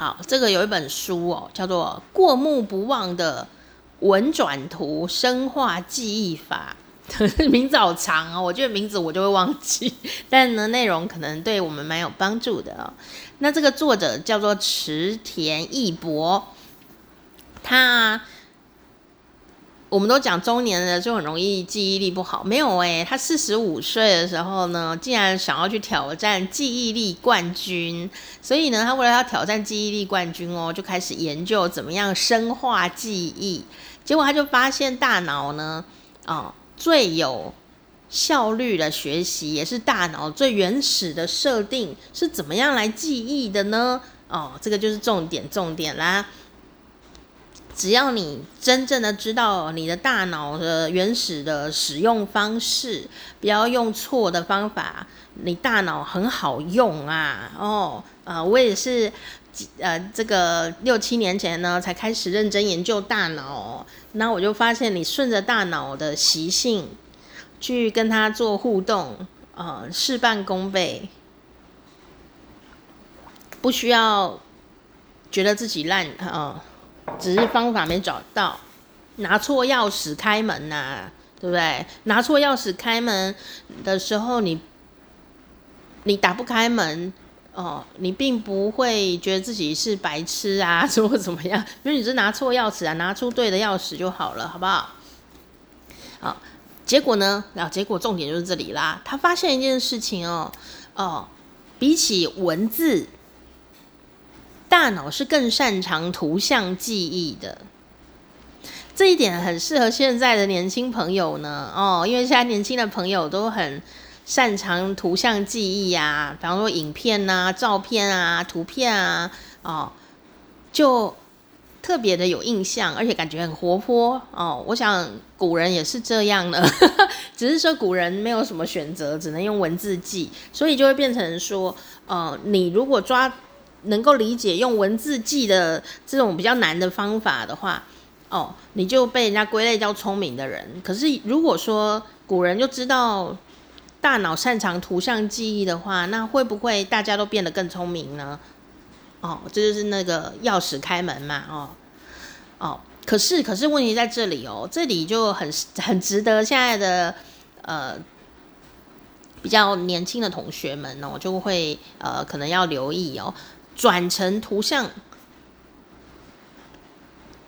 [0.03, 3.47] 好，这个有一本书哦，叫做《过目不忘的
[4.01, 6.75] 文转图深化记忆法》。
[7.49, 9.93] 名字好长哦，我觉得名字我就会忘记，
[10.29, 12.91] 但呢，内容可能对我们蛮有帮助的哦。
[13.39, 16.49] 那这个作者叫做池田义博，
[17.63, 18.19] 他
[19.93, 28.09] 我们都讲中年人就很容易记忆力不好，没有诶、他四十五岁的时候呢，竟然想要去挑战记忆力冠军，
[28.41, 33.63] 所以呢，他为了要挑战记忆力冠军哦，就开始研究怎么样深化记忆，
[34.03, 35.85] 结果他就发现大脑呢，
[36.25, 37.53] 哦，最有
[38.09, 44.01] 效率的学习，也是大脑最原始的设定是怎么样来记忆的呢？
[44.27, 46.25] 哦，这个就是重点重点啦。
[47.75, 53.07] 只要你真正的知道你的大脑的原始的使用方式，
[53.41, 55.07] 不要用错的方法，
[55.43, 57.51] 你大脑很好用啊！
[57.57, 59.11] 哦，呃，我也是，
[59.79, 66.89] 呃，这个六七年前呢才开始认真研究大脑，那我就发现你顺着大脑的习性
[67.59, 69.17] 去跟它做互动，
[69.55, 71.09] 呃，事半功倍，
[73.61, 74.39] 不需要
[75.31, 76.63] 觉得自己烂啊。
[77.19, 78.59] 只是方法没找到，
[79.17, 81.85] 拿错钥匙开门呐、对不对？
[82.03, 83.35] 拿错钥匙开门
[83.83, 84.59] 的时候你，
[86.03, 87.11] 你打不开门
[87.53, 91.63] 哦，你并不会觉得自己是白痴啊， 怎么怎么样？
[91.83, 94.89] 因为你是拿错钥匙啊，拿出对的钥匙就好了，好不好？
[96.19, 96.37] 好，
[96.85, 97.43] 结果呢？
[97.55, 99.01] 啊，结果重点就是这里啦。
[99.05, 100.51] 他发现一件事情哦，
[100.95, 101.27] 哦，
[101.77, 103.07] 比起文字。
[104.73, 107.59] 大脑是更擅长图像记忆的，
[108.95, 111.71] 这一点很适合现在的年轻朋友呢。
[111.75, 113.79] 哦，因为现在年轻的朋友都很
[114.25, 119.31] 擅长图像记忆啊，比方说影片啊、照片啊、图片啊，
[119.61, 119.91] 哦，
[120.71, 121.15] 就
[121.83, 124.63] 特别的有印象，而且感觉很活泼哦。
[124.65, 125.07] 我想
[125.37, 126.67] 古人也是这样的，
[127.37, 131.75] 只是说古人没有什么选择，只能用文字记，所以就会变成说，
[132.07, 133.31] 呃，你如果抓。
[133.85, 137.83] 能够理解用文字记的这种比较难的方法的话，
[138.29, 140.81] 哦，你就被人家归类叫聪明的人。
[140.83, 143.35] 可是如果说古人就知道
[144.01, 148.39] 大脑擅长图像记忆的话，那会不会大家都变得更聪明呢？
[149.21, 151.69] 哦，这就是那个钥匙开门嘛，哦，
[152.57, 157.15] 哦，可是可是问题在这里哦，这里就很很值得现在的
[157.61, 157.95] 呃
[159.41, 163.33] 比较年轻的同学们哦，就会呃可能要留意哦。
[163.75, 164.89] 转成图像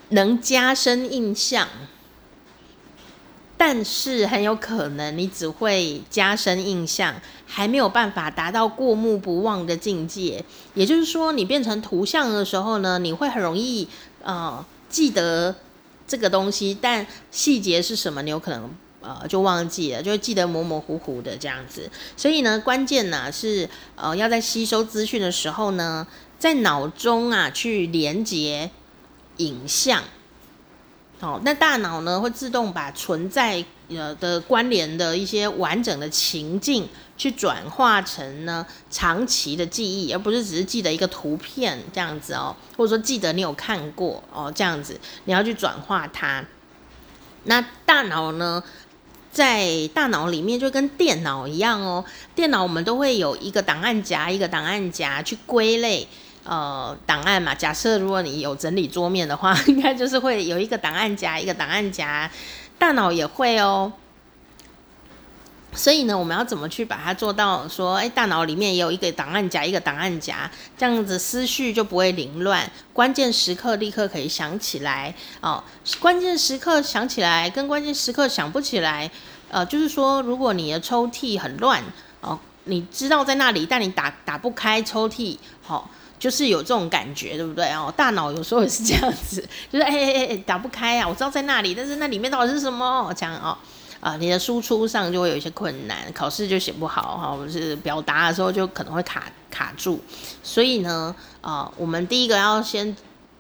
[0.10, 1.68] 能加深印象，
[3.58, 7.16] 但是很有可能你只会加深印象，
[7.48, 10.44] 还没有办法达到过目不忘的境界。
[10.74, 13.88] 也就是说，你变成图像的时候呢，你会很容易
[14.22, 15.56] 呃记得
[16.08, 18.70] 这个东西，但细节是什么，你有可能
[19.06, 21.90] 呃就忘记了，就会记得模模糊糊的这样子。
[22.18, 26.08] 所以呢，关键呢是呃要在吸收资讯的时候呢。
[26.38, 28.70] 在脑中啊，去连接
[29.38, 30.04] 影像，
[31.18, 36.88] 好，那大脑呢会自动把存在呃的关联的一些完整的情境，
[37.18, 46.44] 去转化成呢长期的记忆，而不是只是记得一个图片这样子哦，或者说记得你有看过哦这样子，你要去转化它。
[47.46, 48.62] 那大脑呢，
[49.36, 56.08] 在大脑里面就跟电脑一样哦，电脑我们都会有一个档案夹，一个档案夹去归类。
[56.46, 62.32] 呃，档案嘛，假设如果你有整理桌面的话， 应该就是会有一个档案夹，一个档案夹，
[62.80, 63.92] 大脑也会哦。
[65.76, 75.64] 所以呢，我们要怎么去把它做到说，哎，大脑里面也有一个档案夹，一个档案夹，这样子思绪就不会凌乱，关键时刻立刻可以想起来哦。
[76.00, 79.12] 关键时刻想起来，跟关键时刻想不起来，
[79.50, 81.84] 呃，就是说，如果你的抽屉很乱
[82.22, 87.94] 哦，你知道在那里，但你打打不开抽屉，好、就是有这种感觉，对不对哦？
[87.96, 91.08] 大脑有时候也是这样子，就是哎哎哎，打不开啊！
[91.08, 93.14] 我知道在那里，但是那里面到底是什么？
[93.16, 93.58] 这样哦，
[94.06, 100.00] 啊、你的输出上就会有一些困难，考试就写不好哈，或、哦、是表达的时候就可能会卡卡住。
[100.44, 102.96] 所以呢，啊、我们第一个要先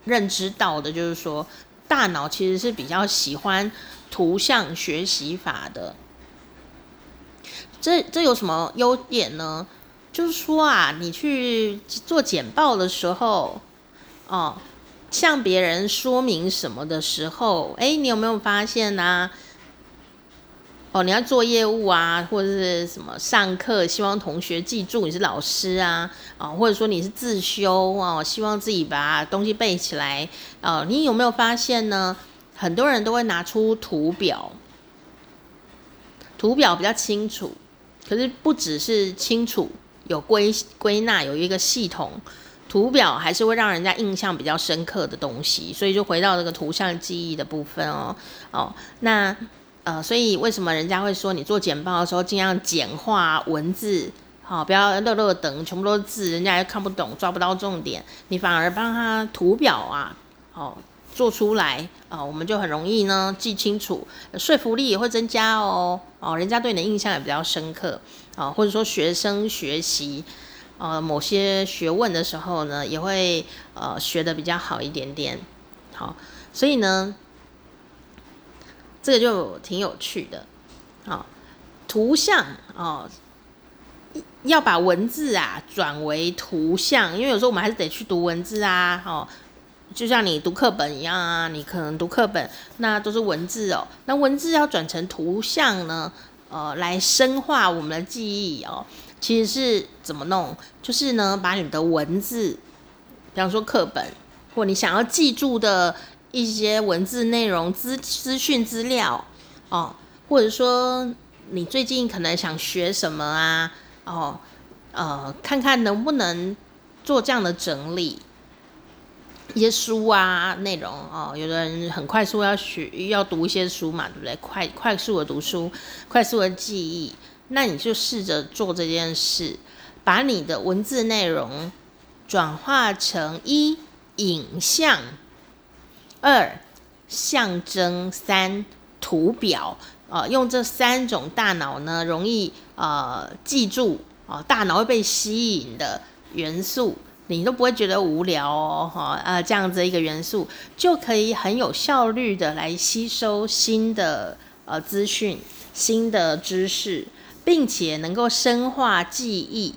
[0.05, 1.45] 认知到的就是说，
[1.87, 3.71] 大脑其实是比较喜欢
[4.09, 5.95] 图像学习法的。
[7.79, 9.67] 这这有什么优点呢？
[10.11, 13.61] 就是说啊，你去做简报的时候，
[14.27, 14.57] 哦，
[15.11, 19.29] 向别人说明什么的时候，哎，你有没有发现呢？
[20.95, 30.25] 哦，你要做业务啊，或者是什么上课，希望同学记住你是老师啊，啊、哦，或者说你是自修哦，希望自己把东西背起来，
[30.61, 32.15] 哦，你有没有发现呢？
[32.55, 34.49] 很多人都会拿出图表，
[36.37, 37.51] 图表比较清楚，
[38.07, 39.69] 可是不只是清楚。
[40.07, 42.09] 有归归纳，有一个系统，
[42.69, 48.15] 图表还是会让人家印象比较深刻的东西，所以就回到这个图像记忆的部分哦。
[48.51, 49.35] 哦，那
[49.85, 54.11] 呃，所以为什么人家会说你做简报的时候尽量简化文字，
[54.43, 58.03] 好、不要落落长，全部都是字，人家又看不懂，抓不到重点。
[58.29, 60.17] 你反而帮他图表啊，
[60.55, 60.75] 哦，
[61.13, 64.07] 做出来啊、我们就很容易呢记清楚，
[64.39, 65.99] 说服力也会增加哦。
[66.19, 68.01] 哦，人家对你的印象也比较深刻
[68.35, 70.23] 啊、或者说学生学习。
[70.77, 73.45] 呃，某些学问的时候呢，也会
[73.75, 75.39] 呃学得比较好一点点。
[75.93, 76.13] 好，
[76.51, 77.15] 所以呢，
[79.05, 80.43] 这个就挺有趣的。
[81.05, 81.23] 好，
[81.87, 82.43] 图像
[82.75, 83.07] 哦，
[84.41, 88.99] 要把文字啊转为图像，因为有时候我们还是得去读文字啊。
[89.05, 89.27] 哦，
[89.93, 96.11] 就像你读课本一样啊，你可能读课本那都是文字哦，那文字要转成图像呢，
[96.49, 98.83] 呃，来深化我们的记忆哦。
[99.19, 100.57] 其实是怎么弄？
[100.81, 102.57] 就是呢，把你的文字，
[103.35, 104.03] 比方说课本，
[104.55, 105.95] 或你想要记住的
[106.35, 109.23] 一些文字内容、资资讯资料
[109.69, 109.95] 哦，
[110.27, 111.09] 或者说
[111.51, 113.71] 你最近可能想学什么啊，
[114.03, 114.37] 哦，
[114.91, 116.53] 呃，看看能不能
[117.05, 118.19] 做这样的整理，
[119.53, 124.35] 一些书啊内容哦，有的人很快速要学要读一些书嘛，对不对？
[124.41, 125.71] 快快速的读书，
[126.09, 127.15] 快速的记忆。
[127.47, 129.57] 那你就试着做这件事，
[130.03, 131.71] 把你的文字内容
[132.27, 133.77] 转化成一
[134.17, 134.99] 影像、
[136.25, 136.59] 二
[137.07, 138.65] 象征、三
[138.99, 139.77] 图表，
[140.09, 146.01] 呃，用这三种大脑呢容易呃记住哦、大脑会被吸引的
[146.33, 146.95] 元素，
[147.27, 154.35] 你都不会觉得无聊哦，哈、呃，这样子一个元素就可以很有效率的来吸收新的
[154.65, 155.39] 呃资讯、
[155.73, 157.07] 新的知识。
[157.45, 159.75] 并且能够深化记忆，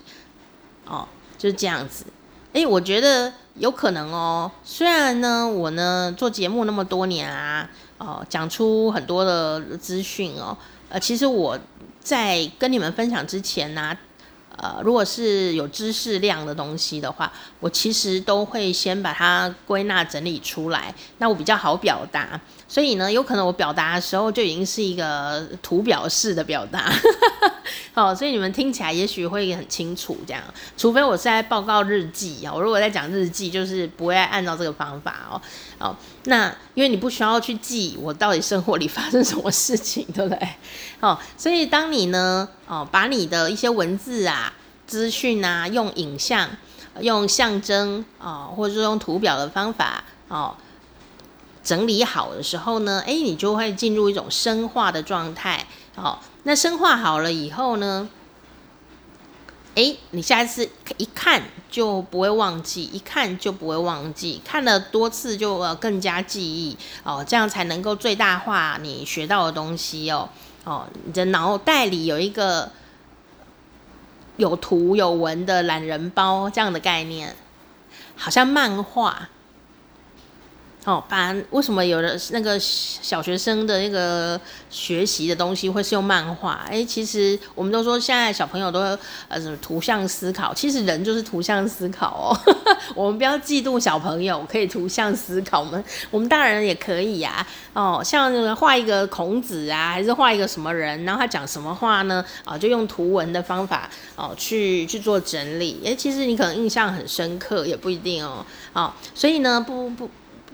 [0.87, 1.07] 哦，
[1.37, 2.07] 就是这样子。
[2.55, 4.51] 诶，我觉得有可能哦。
[4.65, 7.69] 虽然呢，我呢做节目那么多年啊，
[7.99, 10.57] 哦，讲出很多的资讯哦，
[10.89, 11.59] 呃，其实我
[12.01, 13.97] 在跟你们分享之前呢，
[14.57, 22.41] 呃，如果是有知识量的东西的话，我其实都会先把它归纳整理出来，那我比较好表达。
[22.69, 26.93] 所以呢，有可能我表达的时候就已经是一个图表式的表达。
[27.95, 30.43] 好，所以你们听起来也许会很清楚，这样。
[30.77, 35.41] 除非我是在报告日记啊，我如果在讲日记，就是不会按照这个方法哦。
[35.79, 40.49] 哦，那因为你不需要去记我到底生活里发生什么事情，对不对？
[41.01, 44.53] 哦，所以当你呢，哦，把你的一些文字啊、
[44.87, 46.49] 资讯啊，用影像、
[47.01, 50.55] 用象征啊、哦，或者是用图表的方法哦，
[51.69, 55.67] 整理好的时候呢，诶，你就会进入一种深化的状态。
[55.95, 58.09] 好，那深化好了以后呢，
[59.75, 70.27] 诶，你下一次一看就不会忘记，一看就不会忘记，看了多次就呃更加记忆哦，这样才能够最大化你学到的东西哦。
[70.65, 72.73] 哦，你的脑袋里有一个
[74.39, 77.37] 有图有文的懒人包这样的概念，
[78.17, 79.29] 好像漫画。
[80.85, 86.65] 哦，把为什么有的那个小学生的那个学习的东西会是用漫画？
[86.71, 88.81] 哎，其实我们都说现在小朋友都
[89.29, 92.55] 呃什么图像思考，其实人就是图像思考哦。
[92.95, 102.25] 我们不要嫉妒小朋友可以图像思考，我们我们大人也可以呀、哦，像画一个孔子啊，还是画一个什么人，然后他讲什么话呢？
[102.45, 105.83] 啊、哦，就用图文的方法哦去去做整理。
[105.85, 108.47] 哎，其实你可能印象很深刻，也不一定哦。
[108.73, 110.09] 哦，所以呢，不不。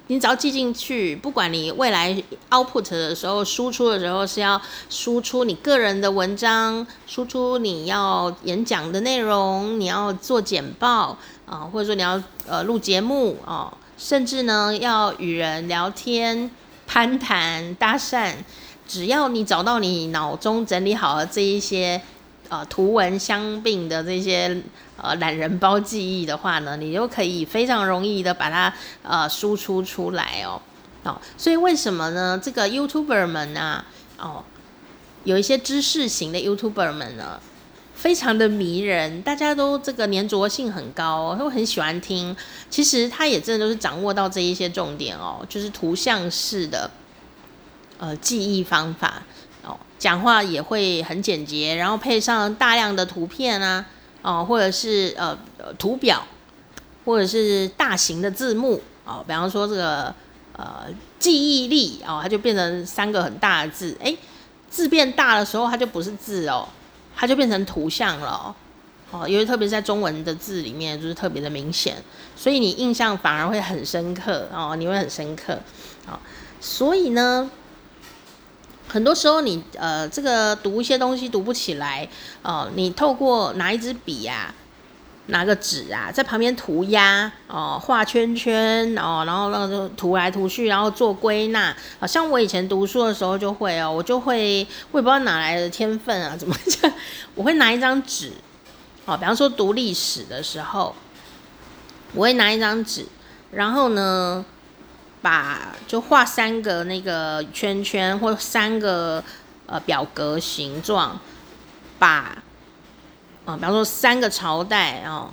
[0.08, 2.14] 你只要记进去，不管你未来
[2.50, 16.50] output 的时候，输出的时候是要输出你个人的文章，输出你要演讲的内容，你要做简报啊、或者说你要呃录节目啊、甚至呢要与人聊天、
[16.86, 18.34] 攀谈、搭讪，
[18.86, 22.00] 只要你找到你脑中整理好了这一些。
[22.50, 24.54] 呃，图文相并的这些
[25.04, 30.60] 呃懒人包记忆的话呢，你就可以非常容易的把它呃输出出来哦。
[31.04, 32.40] 哦，所以为什么呢？
[32.42, 33.84] 这个 YouTuber 们啊，
[34.18, 34.42] 哦，
[35.24, 37.38] 有一些知识型的 YouTuber 们呢，
[37.94, 42.34] 非常的迷人，大家都这个粘着性很高，都很喜欢听。
[42.70, 46.90] 其实他也真的都是掌握到这一些重点哦，就是图像式的
[47.98, 49.22] 呃记忆方法。
[49.62, 53.84] 哦，讲话也会很简洁，然后配上大量的图片啊，
[54.24, 55.36] 哦，或者是呃
[55.78, 56.24] 图表，
[57.04, 60.14] 或者是大型的字幕哦，比方说这个
[60.56, 60.86] 呃
[61.18, 64.16] 记忆力哦，它就变成三个很大的字，诶，
[64.70, 66.66] 字变大的时候它就不是字哦，
[67.14, 68.54] 它就变成图像了
[69.12, 71.96] 哦，哦，因为特别在中文的字里面就是特别的明显，
[72.34, 75.52] 所以你印象反而会很深刻哦，你会很深刻，
[76.06, 76.18] 哦，
[76.62, 77.50] 所以呢，
[78.88, 82.08] 很多时候你呃这个读一些东西读不起来，
[82.42, 84.62] 哦，你透过拿一支笔呀、啊。
[85.28, 91.74] 拿个纸啊，在旁边涂鸦哦，画圈圈哦，然后让就涂来涂去，然后做归纳。
[91.98, 96.92] 好像我以前读书的时候就会哦，我就会，我也不知道哪来的天分啊，怎么讲？
[97.34, 98.32] 我会拿一张纸，
[99.06, 100.94] 哦，比方说读历史的时候，
[102.12, 103.06] 我会拿一张纸，
[103.50, 104.44] 然后呢，
[105.24, 109.24] 把就画三个那个圈圈或三个
[109.64, 111.18] 呃表格形状，
[111.98, 112.36] 把。
[113.46, 115.28] 啊，比方说三个朝代啊，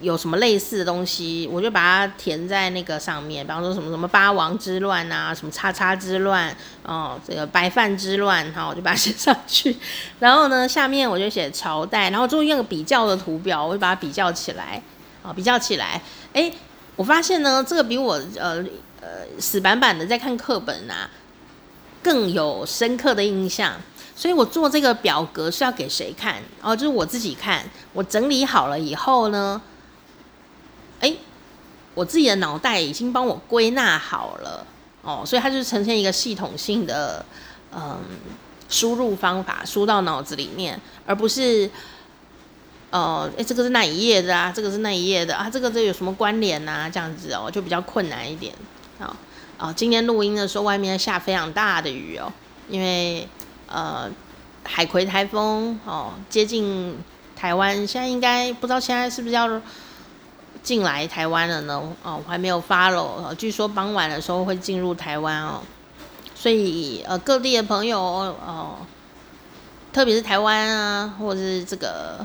[0.00, 3.44] 有什么类似的东西，我就把它填在那个上面。
[3.44, 6.48] 比方说什么什么八王之乱啊，什么叉叉之乱
[6.82, 9.76] 哦，这个白饭之乱，哈，我就把它写上去。
[10.18, 14.82] 然后呢，下面我就写朝代，然后就用个比较的图表，我就把它比较起来，
[15.22, 16.00] 啊，比较起来，
[16.32, 16.50] 哎，
[16.96, 18.64] 我发现呢，这个比我呃
[19.02, 21.10] 呃死板板的在看课本啊，
[22.02, 23.74] 更有深刻的印象。
[24.14, 26.40] 所以我做这个表格是要给谁看？
[26.62, 27.64] 哦，就是我自己看。
[27.92, 29.60] 我整理好了以后呢，
[31.00, 31.16] 诶，
[31.94, 34.64] 我自己的脑袋已经帮我归纳好了
[35.02, 37.24] 哦，所以它就呈现一个系统性的
[37.74, 37.98] 嗯
[38.68, 41.68] 输入方法，输到脑子里面，而不是
[42.90, 44.52] 呃，诶，这个是那一页的啊？
[44.54, 45.48] 这个是那一页的啊？
[45.50, 46.88] 这个这有什么关联啊？
[46.88, 48.54] 这样子哦，就比较困难一点。
[49.02, 49.16] 好，
[49.58, 52.32] 哦，今天录音的时候外面下非常大的雨哦，
[52.68, 53.28] 因为。
[53.74, 54.06] 呃，
[54.64, 56.94] 海葵台风哦，接近
[57.34, 59.48] 台湾，现在应该不知道现在是不是要
[60.62, 61.82] 进来台湾了呢？
[62.02, 65.62] 哦，我还没有 follow，据说傍晚的时候会进入台湾哦，
[66.34, 68.76] 所以呃各地的朋友哦，
[69.90, 72.22] 特别是台湾啊，或者是这个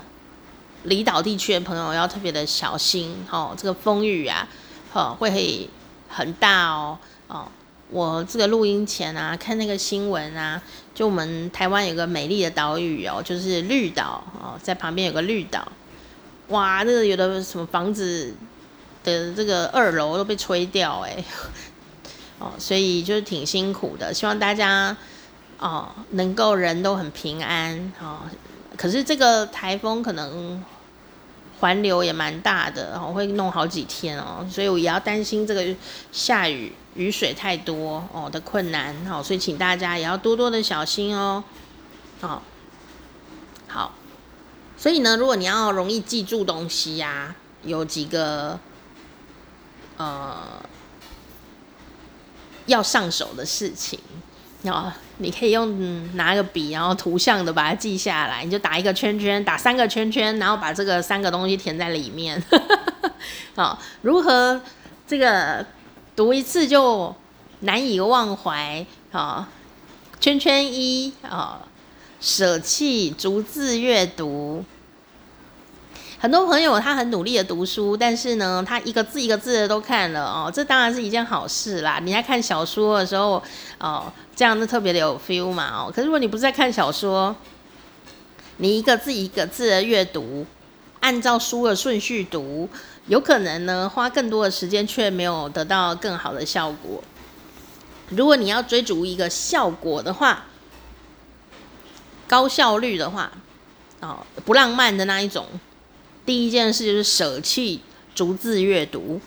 [0.83, 4.45] 离岛地区的朋友要特别的小心哦，这个风雨啊，
[4.91, 5.69] 哦会
[6.17, 6.97] 很大哦，
[7.27, 7.47] 哦。
[7.89, 10.61] 我这个录音前啊，看那个新闻啊，
[10.93, 15.65] 就我们台湾有个美丽的岛屿哦，就是绿岛哦，在旁边有个绿岛，
[16.49, 18.35] 哇，这个有的什么房子
[19.05, 21.23] 的这个二楼都被吹掉哎，
[22.39, 24.97] 哦，所以就是挺辛苦的，希望大家
[25.57, 28.19] 哦能够人都很平安哦。
[28.75, 30.61] 可是这个台风可能
[31.59, 35.75] 环流也蛮大的，哦，会弄好几天哦，所以我也要担心这个
[36.11, 36.73] 下雨。
[36.95, 41.43] 雨水太多哦的困难，好，所以请大家也要多多的小心哦，
[42.19, 42.41] 好，
[43.67, 43.93] 好，
[44.75, 48.59] 所以呢，如果你要容易记住东西呀、有几个
[49.97, 50.59] 呃
[52.65, 53.99] 要上手的事情，
[54.63, 62.41] 哦，你可以用、嗯、拿个笔，然后图像的把它记下来，你就打一个圈圈，打三个圈圈，然后把这个三个东西填在里面，
[63.55, 64.61] 好，如何
[65.07, 65.65] 这个？
[66.15, 67.15] 读一次就
[67.59, 69.45] 难以忘怀好！
[70.19, 71.61] 圈圈一啊，
[72.19, 74.65] 舍弃逐字阅读。
[76.19, 81.99] 很多朋友他很努力的读书，但是呢，他一个字一个字的都看了哦，这当然是一件好事啦。
[82.01, 83.41] 你在看小说的时候
[83.77, 85.91] 哦，这样子特别的有 feel 嘛哦。
[85.93, 87.35] 可是如果你不是在看小说，
[88.57, 90.45] 你一个字一个字的阅读，
[91.01, 92.67] 按照书的顺序读。
[93.05, 97.01] 有可能呢，花更多的时间却没有得到更好的效果。
[98.09, 100.43] 如果你要追逐一个效果的话，
[102.27, 103.31] 高效率的话，
[104.01, 105.45] 哦，不浪漫的那一种，
[106.27, 107.79] 第一件事就是舍弃
[108.13, 109.21] 逐字阅读。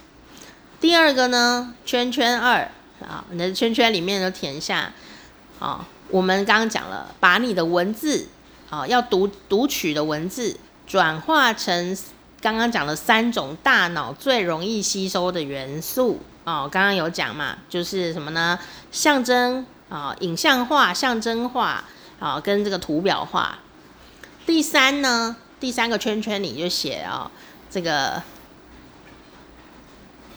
[0.83, 2.71] 第二个呢，圈圈二
[3.01, 4.93] 啊，你的圈圈里面都填下。
[5.59, 8.29] 啊，我们刚刚讲了，把你的文字
[8.69, 10.55] 啊，要读读取的文字
[10.87, 11.97] 转化成。
[12.43, 18.59] 刚刚讲了三种大脑最容易吸收的元素哦，刚刚有讲嘛，就是什么呢？
[18.93, 21.85] 象征啊，影像化、象征化
[22.19, 23.59] 啊，跟这个图表化。
[24.47, 27.31] 第三呢，第三个圈圈里就写啊，
[27.71, 28.21] 这个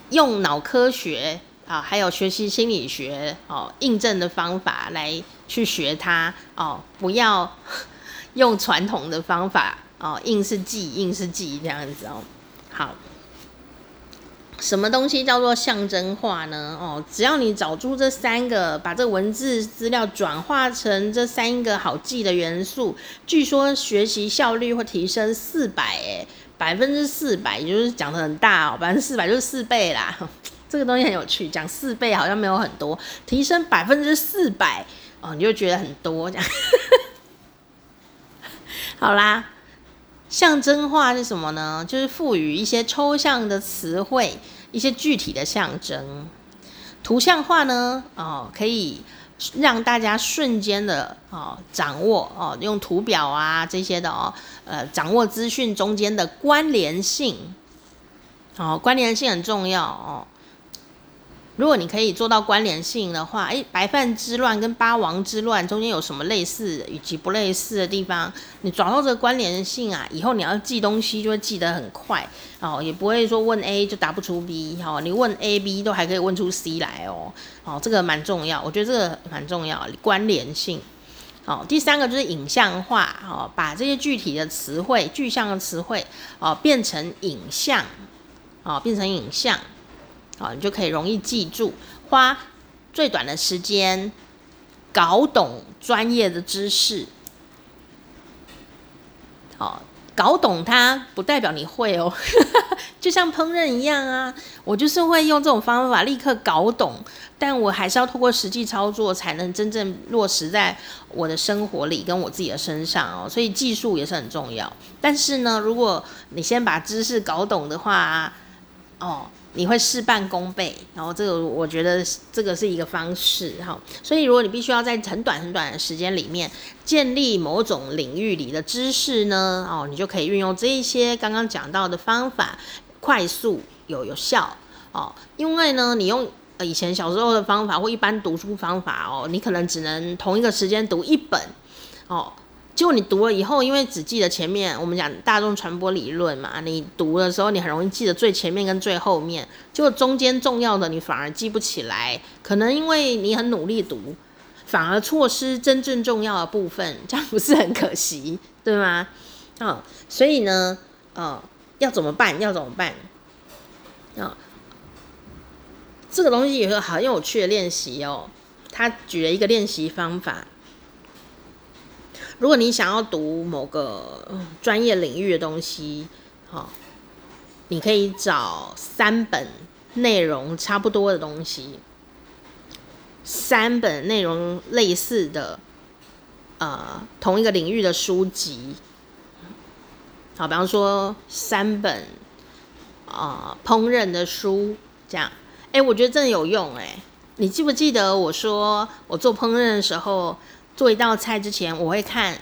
[0.09, 7.57] 用脑科学啊，还有学习心理学哦，印证的方法来去学它哦，不要
[8.35, 9.77] 用传统的方法。
[9.99, 12.21] 哦，硬是记，硬是记这样子哦。
[12.69, 12.93] 好，
[14.59, 16.77] 什么东西叫做象征化呢？
[16.79, 22.95] 哦，只要你找出这三个，把这文字资料转化成这三个好记的元素，
[23.27, 26.25] 据说学习效率会提升四百，诶，
[26.57, 30.17] 百分之四百，也就是讲得很大哦，百分之四百就是四倍啦。
[30.69, 34.85] 这个东西很有趣，讲四倍好像没有很多，提升百分之四百
[35.19, 36.45] 哦，你就觉得很多这样。
[38.97, 39.49] 好啦。
[40.33, 41.85] 象征化是什么呢？
[41.87, 44.35] 就是赋予一些抽象的词汇，
[44.71, 46.27] 一些具体的象征。
[47.03, 49.03] 图像化呢，哦，可以
[49.59, 54.33] 让大家瞬间的哦掌握哦，用图表啊这些的哦，
[54.65, 57.37] 呃，掌握资讯中间的关联性。
[58.57, 60.25] 哦，关联性很重要哦。
[61.55, 68.33] 如果你可以做到关联性的话，诶，白饭之乱跟八王之乱中间有什么类似以及不类似的地方？
[68.61, 72.27] 你找到这个关联性啊，以后你要记东西就会记得很快
[72.59, 77.31] 哦，也不会说问 A 就答不出 B 哦，你问 A、B 都还可以问出 C 来哦。
[77.63, 80.81] 哦，这个蛮重要，我觉得这个蛮重要，关联性。
[81.45, 86.03] 哦，第三个就是影像化哦，把这些具体的词汇、具象的词汇
[86.39, 87.85] 哦变成影像，
[88.63, 89.59] 哦变成影像。
[90.43, 91.71] 好，你就可以容易记住，
[92.09, 92.37] 花
[92.91, 94.11] 最短的时间
[94.91, 97.05] 搞懂专业的知识。
[99.57, 99.81] 好，
[100.13, 102.11] 搞懂它不代表你会哦，
[102.99, 104.35] 就像烹饪一样啊，
[104.65, 106.95] 我就是会用这种方法立刻搞懂，
[107.39, 110.77] 但我还是要透过实际操作才能真正落实在
[111.07, 114.69] 我的生活里跟我自己的身上哦，所以技术也是很重要。
[114.99, 118.33] 但是呢，如果你先把知识搞懂的话，
[118.99, 119.27] 哦。
[119.55, 123.79] 你会事半功倍，然后这个我觉得这个是一个方式哈。
[124.01, 126.49] 所以如果你必须要在很短很短的时间里面
[126.83, 132.57] 建立某种领域里的知识呢，哦，你就可以运用这一些刚刚讲到的方法，
[132.99, 134.57] 快速有有效
[134.91, 135.13] 哦。
[135.37, 136.27] 因为呢，你用
[136.57, 141.39] 呃以前小时候的方法或一般读书方法哦，你可能只能同一个时间读一本
[142.07, 142.33] 哦。
[142.75, 154.15] 结果你读了以后，因为只记得前面，我们讲大众传播理论嘛，你读的时候你很容易记得最前面跟最后面，结果中间重要的你反而记不起来，可能因为你很努力读，
[154.65, 159.07] 反而错失真正重要的部分，这样不是很可惜，对吗？
[159.59, 160.75] 哦，所以呢，
[161.13, 161.43] 哦，
[161.77, 162.39] 要怎么办？
[162.41, 162.91] 要怎么办？
[164.15, 164.35] 哦，
[166.11, 168.27] 这个东西有个很有趣的练习哦，
[168.71, 170.47] 他举了一个练习方法。
[172.39, 174.27] 如果你想要读某个
[174.61, 176.07] 专业领域的东西，
[176.49, 176.69] 好，
[177.69, 179.47] 你可以找三本
[179.93, 181.79] 内容差不多的东西，
[183.23, 185.59] 三本内容类似的，
[186.57, 188.75] 呃，同一个领域的书籍，
[190.35, 192.03] 好，比方说三本、
[193.05, 194.75] 呃、烹饪的书，
[195.07, 195.31] 这样，
[195.71, 196.97] 哎，我觉得真的有用，哎，
[197.37, 200.35] 你记不记得我说我做烹饪的时候？
[200.75, 202.35] 做一道菜之前，我会看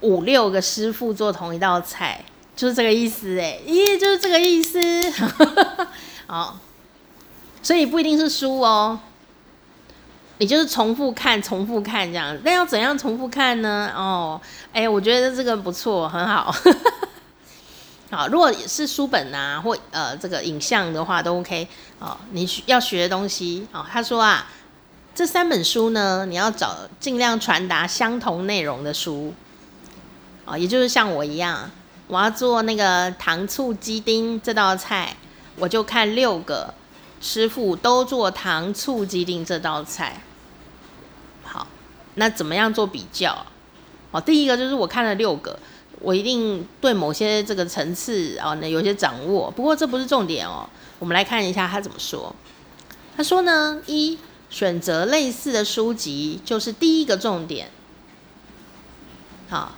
[0.00, 2.24] 五六个师傅做同一道菜，
[2.56, 4.78] 就是这个意思哎，咦，就是这个意思。
[6.26, 6.58] 好，
[7.62, 8.98] 所以不一定是书哦，
[10.38, 12.36] 你就是重复看、重复看这样。
[12.42, 13.92] 那要怎样重复看呢？
[13.94, 14.40] 哦，
[14.72, 16.52] 哎，我觉得这个不错，很好。
[18.10, 21.68] 好，如果是书本啊，或呃这个影像的话都 OK。
[22.00, 24.46] 哦，你要学的东西哦，他说啊。
[25.16, 29.32] 这三本书呢，你要找尽量传达相同内容的书，
[30.44, 31.70] 哦，也就是像我一样，
[32.06, 35.16] 我要做那个糖醋鸡丁这道菜，
[35.56, 36.74] 我就看六个
[37.18, 40.20] 师傅都做糖醋鸡丁这道菜。
[41.44, 41.66] 好，
[42.16, 43.46] 那怎么样做比较？
[44.10, 45.58] 哦，第一个就是我看了六个，
[46.00, 49.50] 我一定对某些这个层次哦，那有些掌握。
[49.50, 52.36] 不过这不是重点哦，我们来看一下他怎么说。
[53.16, 54.18] 他说呢，一。
[54.48, 57.68] 选择类似的书籍就是第一个重点，
[59.48, 59.72] 好，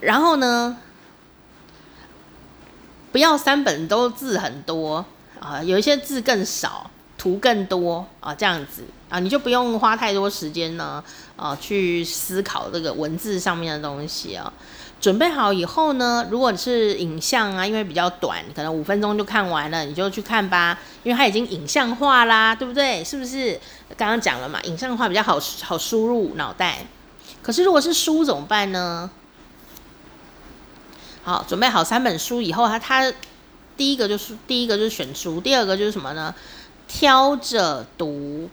[0.00, 0.78] 然后呢，
[3.10, 5.04] 不要三本都字很多
[5.40, 11.02] 啊，有一些字更少，图更多啊，这样子啊，你就不用花太多时间呢，
[11.36, 14.52] 啊，去思考这个文字上面的东西啊。
[15.02, 23.02] 准备好以后呢，如果是影像啊，因为比较短，可能五分钟就看完了，你就去看吧，因为它已经影像化啦，对不对？
[23.02, 23.60] 是不是？
[23.96, 26.86] 刚刚讲了嘛，影像化比较好好输入脑袋。
[27.42, 29.10] 可是如果是书怎么办呢？
[31.24, 33.12] 好，准备好三本书以后，它它
[33.76, 36.32] 第一个就是第一个就是选书，第二个就是什么呢？
[36.86, 38.48] 挑着读。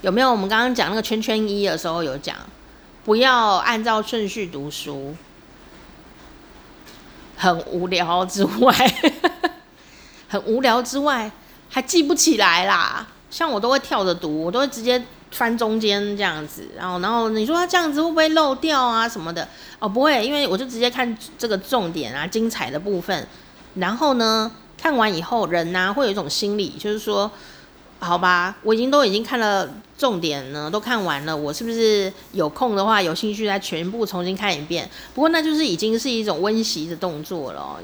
[0.00, 0.30] 有没有？
[0.30, 2.34] 我们刚刚讲那个圈圈一的时候有讲，
[3.04, 5.14] 不要按照顺序读书。
[7.40, 8.74] 很无聊之外，
[10.28, 11.30] 很无聊之外，
[11.70, 13.06] 还记不起来啦。
[13.30, 16.68] 像我都会跳着读，我都会直接翻中间这样子。
[16.76, 19.48] 然后，然后你说他这样子会不会漏掉啊什么的？
[19.78, 23.26] 哦，不会，因为我就直接看这个重点啊，精彩的部分。
[23.76, 27.30] 然后呢，看完以后，人呢、会有一种心理，就是说，
[28.00, 34.88] 好吧，我已经都已经看了重点呢，都看完了，我是不是有空的话，有兴趣再全部重新看一遍？
[35.14, 37.78] 不过那就是已经是一种温习的动作了，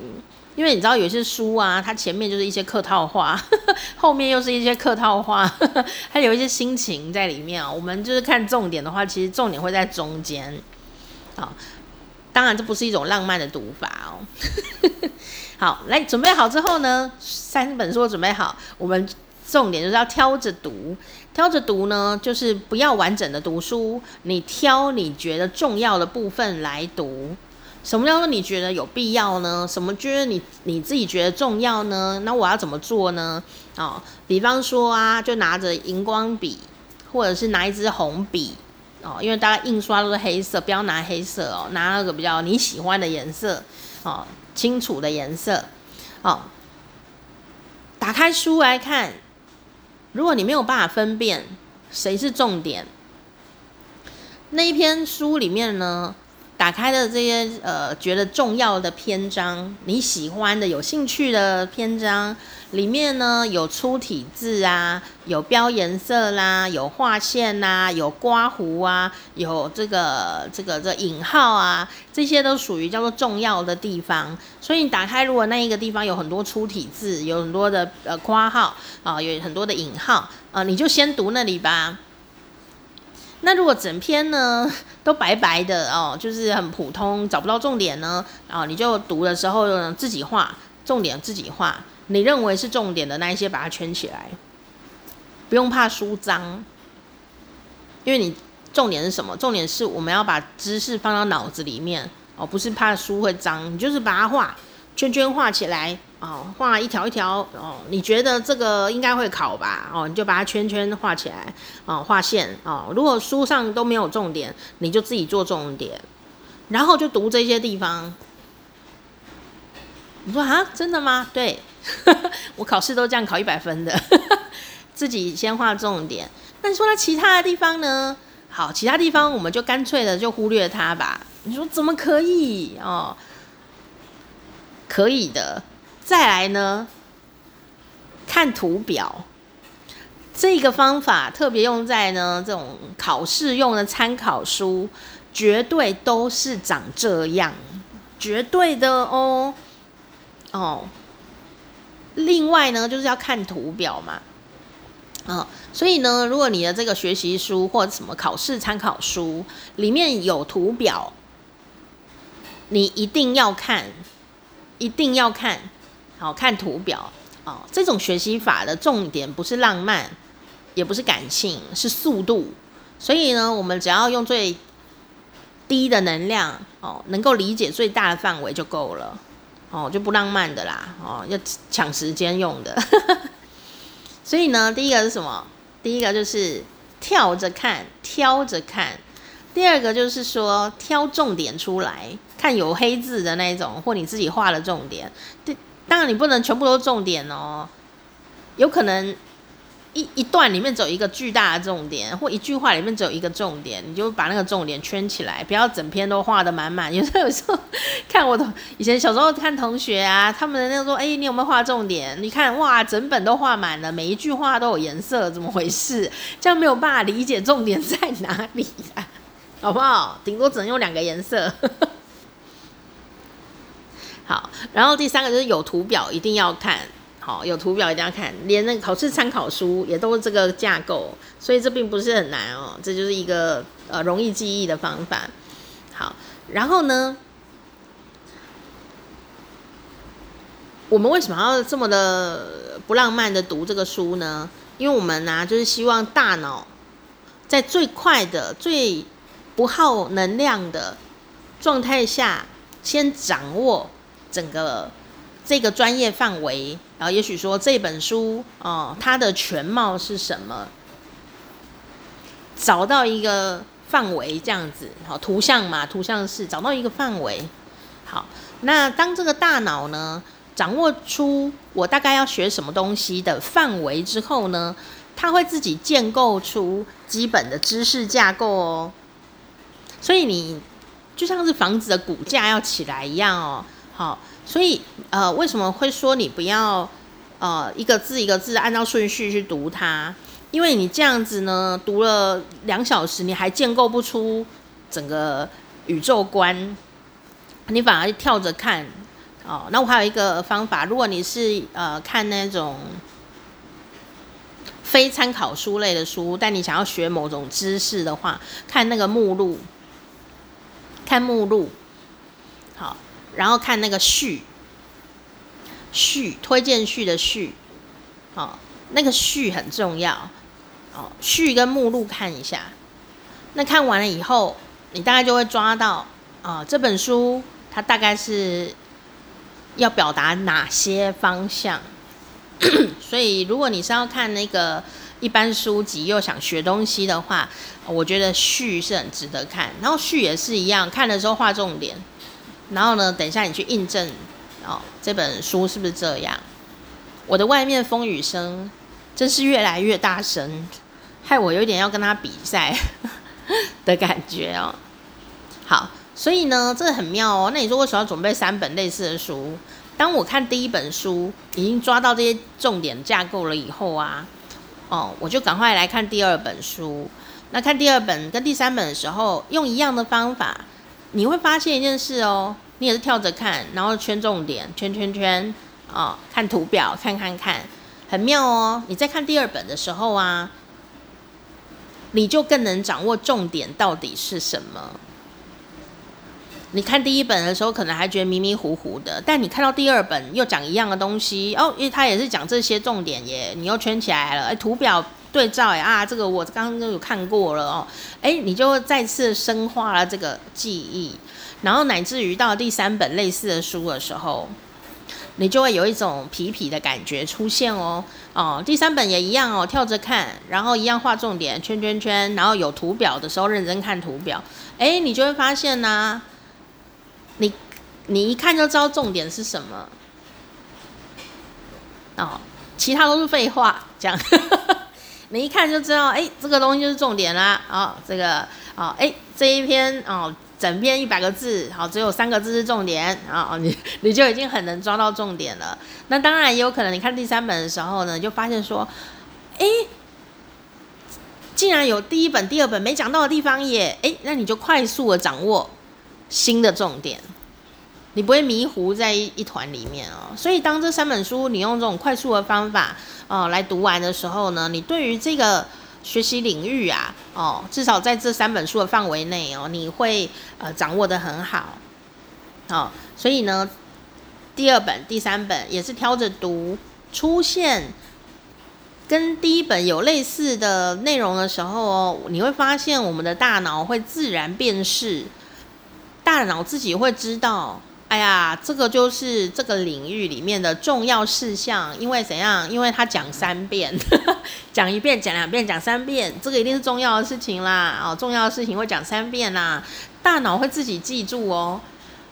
[0.57, 3.39] 因为你知道有些书啊，它前面就是一些客套话，
[3.99, 5.47] 后面又是一些客套话，
[6.11, 7.71] 还有一些心情在里面啊。
[7.71, 10.59] 我们就是看重点的话，其实重点会在中间。
[11.37, 11.53] 好，
[12.33, 14.25] 当然这不是一种浪漫的读法哦。
[15.61, 19.07] 好，来准备好之后呢，三本书准备好，我们。
[19.49, 20.97] 重点就是要挑着读，
[21.33, 27.37] 挑着读呢，就是不要完整的读书，你挑你觉得重要的部分来读。
[27.85, 29.65] 什么叫做你觉得有必要呢？
[29.71, 32.21] 什么觉得你你自己觉得重要呢？
[32.25, 33.41] 那我要怎么做呢？
[33.77, 36.59] 哦，比方说啊，就拿着荧光笔，
[37.13, 38.55] 或者是拿一支红笔
[39.03, 43.63] 哦，因为大家印刷都是黑色，不要拿黑色哦，拿那个比较你喜欢的颜色
[44.03, 45.65] 哦，清楚的颜色
[46.23, 46.41] 哦，
[48.01, 49.13] 打开书来看。
[50.17, 51.45] 如果你没有办法分辨
[51.91, 52.87] 谁是重点，
[54.49, 56.15] 那一篇书里面呢，
[56.57, 62.35] 打开的这些呃觉得重要的篇章，你喜欢的、有兴趣的篇章
[62.71, 74.37] 里面呢，有粗体字啊，有标颜色啦，有画线呐，有刮胡啊，有这个这个这、引号啊，这些都属于叫做重要的地方。
[74.61, 81.99] 所以你打开，如果那一个地方有很多粗体字，有很多的呃括号啊，有很多的引号啊、你就先读那里吧。
[83.43, 84.71] 那如果整篇呢
[85.05, 91.77] 都白白的哦，就是很普通，找不到重点呢，啊、哦，你就读的时候自己画重点，自己画，
[92.09, 94.31] 你认为是重点的那一些把它圈起来，
[95.49, 96.65] 不用怕书脏，
[98.05, 98.35] 因为你
[98.73, 99.37] 重点是什么？
[99.37, 104.57] 重点是我们要把知识放到脑子里面哦，不是怕书会脏，你就是把它画
[104.97, 105.99] 圈圈画起来。
[106.19, 109.91] 哦，画一条一条哦，你觉得这个应该会考吧？
[109.93, 111.53] 哦，你就把它圈圈画起来，
[111.85, 112.93] 哦，画线哦。
[112.97, 116.01] 如果书上都没有重点，你就自己做重点，
[116.71, 118.13] 然后就读这些地方。
[120.25, 121.29] 你说啊，真的吗？
[121.33, 121.61] 对，
[122.57, 123.95] 我考试都这样考一百分的，
[124.95, 126.29] 自己先画重点。
[126.63, 128.17] 那你说那其他的地方呢？
[128.51, 131.21] 好，其他地方我们就干脆的就忽略它吧。
[131.45, 132.79] 你说怎么可以？
[132.83, 133.15] 哦，
[134.89, 135.63] 可以的。
[136.07, 136.87] 再来呢，
[138.29, 139.25] 看图表，
[140.33, 144.89] 这个方法特别用在呢这种考试用的参考书，
[145.35, 147.53] 绝对都是长这样，
[148.21, 149.53] 绝对的哦
[150.53, 150.85] 哦。
[152.15, 154.23] 另外呢，就是要看图表嘛，
[155.27, 159.45] 啊、所以呢，如果你的这个学习书或者什么考试参考书
[159.75, 161.13] 里面有图表，
[162.69, 163.87] 你一定要看，
[164.79, 165.59] 一定要看。
[166.19, 167.13] 好，看图表
[167.45, 170.11] 哦，这种学习法的重点不是浪漫，
[170.75, 172.53] 也不是感性，是速度。
[172.99, 174.57] 所以呢，我们只要用最
[175.69, 179.19] 低的能量哦，能够理解最大的范围就够了
[179.71, 181.39] 哦，就不浪漫的啦哦，要
[181.71, 182.75] 抢时间用的。
[184.25, 185.47] 所以呢，第一个是什么？
[185.83, 186.65] 第一个就是
[186.99, 188.99] 跳着看，挑着看。
[189.55, 192.09] 第二个就是说挑重点出来，
[192.39, 195.13] 看有黑字的那种，或你自己画的重点。
[195.45, 195.55] 对。
[195.89, 197.69] 当然，你不能全部都重点哦，
[198.57, 199.15] 有可能
[199.93, 206.93] 一一段里面只有一个巨大的重点，或一句话里面只有一个重点，你就把那个重点圈起来，不要整篇都画的满满。
[206.93, 207.59] 有时候有时候
[208.09, 212.21] 看我的以前小时候看同学啊，他们那个说，哎，你有没有画重点？
[212.23, 216.11] 你看哇，整本都画满了，每一句话都有颜色，怎么回事？
[216.41, 219.07] 这样没有办法理解重点在哪里啊，
[219.63, 220.21] 好不好？
[220.25, 221.51] 顶多只能用两个颜色。
[224.27, 226.81] 好，然后第三个就是有图表一定要看，
[227.21, 235.31] 好，有图表一定要看，连那个考试参考书也都是这个架构，所以这并不是很难哦，这就是一个呃容易记忆的方法。
[235.95, 236.13] 好，
[236.53, 237.17] 然后呢，
[240.89, 244.51] 我们为什么要这么的不浪漫的读这个书呢？
[244.79, 246.67] 因为我们呢、啊，就是希望大脑
[247.47, 249.05] 在最快的、最
[249.55, 250.97] 不耗能量的
[251.61, 252.45] 状态下，
[252.83, 253.89] 先掌握。
[254.37, 254.91] 整个
[255.47, 260.69] 这个专业范围，然后也许说这本书哦，它的全貌是什么？
[262.55, 267.49] 找到一个范围这样子，好，图像嘛，图像是找到一个范围。
[268.05, 268.27] 好，
[268.61, 270.23] 那当这个大脑呢，
[270.55, 274.77] 掌握出我大概要学什么东西的范围之后呢，
[275.17, 278.93] 它会自己建构出基本的知识架构哦。
[280.03, 280.61] 所以你
[281.17, 283.65] 就像是房子的骨架要起来一样哦。
[283.97, 286.87] 好，所以呃，为什么会说你不要
[287.39, 290.15] 呃一个字一个字按照顺序去读它，
[290.51, 294.45] 因为你这样子呢，读了两小时，你还建构不出
[294.91, 295.49] 整个
[295.87, 296.77] 宇宙观，
[297.69, 298.87] 你反而跳着看。
[299.49, 302.77] 哦，那我还有一个方法，如果你是呃看那种
[304.83, 308.39] 非参考书类的书，但你想要学某种知识的话，
[308.69, 309.59] 看那个目录，
[311.07, 311.71] 看目录，
[312.77, 312.97] 好，
[313.35, 314.43] 然后看那个序，
[315.93, 317.53] 序推荐序的序，
[318.35, 318.59] 好，
[318.91, 320.31] 那个序很重要，
[320.95, 322.63] 哦，序跟目录看一下，
[323.55, 324.57] 那看完了以后，
[324.93, 326.07] 你大概就会抓到
[326.43, 328.75] 啊，这本书它大概是。
[329.77, 331.79] 要表达哪些方向？
[332.99, 334.83] 所以，如果你是要看那个
[335.21, 337.47] 一般书籍又想学东西的话，
[337.85, 339.71] 我觉得序是很值得看。
[339.83, 341.95] 然后序也是一样，看的时候画重点。
[342.71, 344.11] 然后呢，等一下你去印证
[344.67, 346.39] 哦，这本书是不是这样？
[347.27, 348.71] 我的外面风雨声
[349.15, 350.67] 真是越来越大声，
[351.25, 352.77] 害我有点要跟他比赛
[353.85, 354.75] 的感觉哦。
[355.67, 355.91] 好。
[356.19, 357.51] 所以呢，这很妙哦。
[357.53, 359.55] 那你说为什么要准备三本类似的书？
[359.99, 364.27] 当我看第一本书已经抓到这些重点架构了以后啊，
[364.89, 367.07] 哦，我就赶快来看第二本书。
[367.51, 370.59] 那看第二本跟第三本的时候，用一样的方法，
[371.17, 375.55] 你会发现一件事哦，你也是跳着看，然后圈重点，圈圈圈，
[375.91, 377.63] 哦，看图表，看看看，
[378.07, 378.83] 很妙哦。
[378.89, 380.51] 你在看第二本的时候啊，
[382.11, 384.91] 你就更能掌握重点到底是什么。
[386.73, 395.03] 你看第一本的时候，可能还觉得迷迷糊糊的，但你看到第二本又讲一样的东西哦，因为他也是讲这些重点耶，你又圈起来了，哎，图表
[395.33, 397.87] 对照哎啊，这个我刚刚都有看过了哦，
[398.23, 401.15] 哎，你就再次深化了这个记忆，
[401.63, 404.49] 然后乃至于到第三本类似的书的时候，
[405.37, 408.03] 你就会有一种皮皮的感觉出现哦，
[408.33, 414.43] 哦，第三本也一样哦，跳着看，然后一样画重点，圈圈圈，然后有图表的时候认真看图表，
[414.79, 416.23] 哎，你就会发现呢、
[417.39, 417.53] 你
[418.07, 419.87] 你一看就知道重点是什么。
[422.17, 422.41] 哦，
[422.79, 423.85] 其他都是废话。
[423.99, 424.19] 这样，
[425.31, 427.61] 你一看就知道，哎，这个东西就是重点啦。
[427.71, 428.41] 哦，这个，
[428.77, 435.77] 哦，哎，这一篇哦，整篇一百个字，好，只有三个字是重点啊，你你就已经很能抓到重点了。
[436.09, 438.87] 那当然也有可能，你看第三本的时候呢，就发现说，
[439.59, 439.67] 哎，
[441.55, 445.69] 竟然有第一本、第二本没讲到的地方耶，哎，那你就快速的掌握。
[446.29, 447.21] 新的重点，
[448.17, 450.35] 你不会迷糊在一一团里面哦。
[450.35, 452.97] 所以当这三本书你用这种快速的方法
[453.29, 455.67] 哦来读完的时候呢，你对于这个
[456.03, 461.77] 学习领域啊哦，至少在这三本书的范围内哦，你会呃掌握得很好。
[462.71, 463.69] 哦，所以呢，
[464.55, 466.79] 第二本、第三本也是挑着读，
[467.13, 467.93] 出现
[469.07, 475.27] 跟第一本有类似的内容的时候哦，你会发现我们的大脑会自然辨识。
[476.25, 482.71] 大脑自己会知道，哎呀，这个就是这个领域里面的重要事项，因为怎样？
[482.71, 483.93] 因为他讲三遍，
[484.73, 488.01] 讲一遍，讲两遍，讲三遍，这个一定是重要的事情啦。
[488.05, 489.83] 哦，重要的事情会讲三遍啦，
[490.23, 491.81] 大脑会自己记住哦，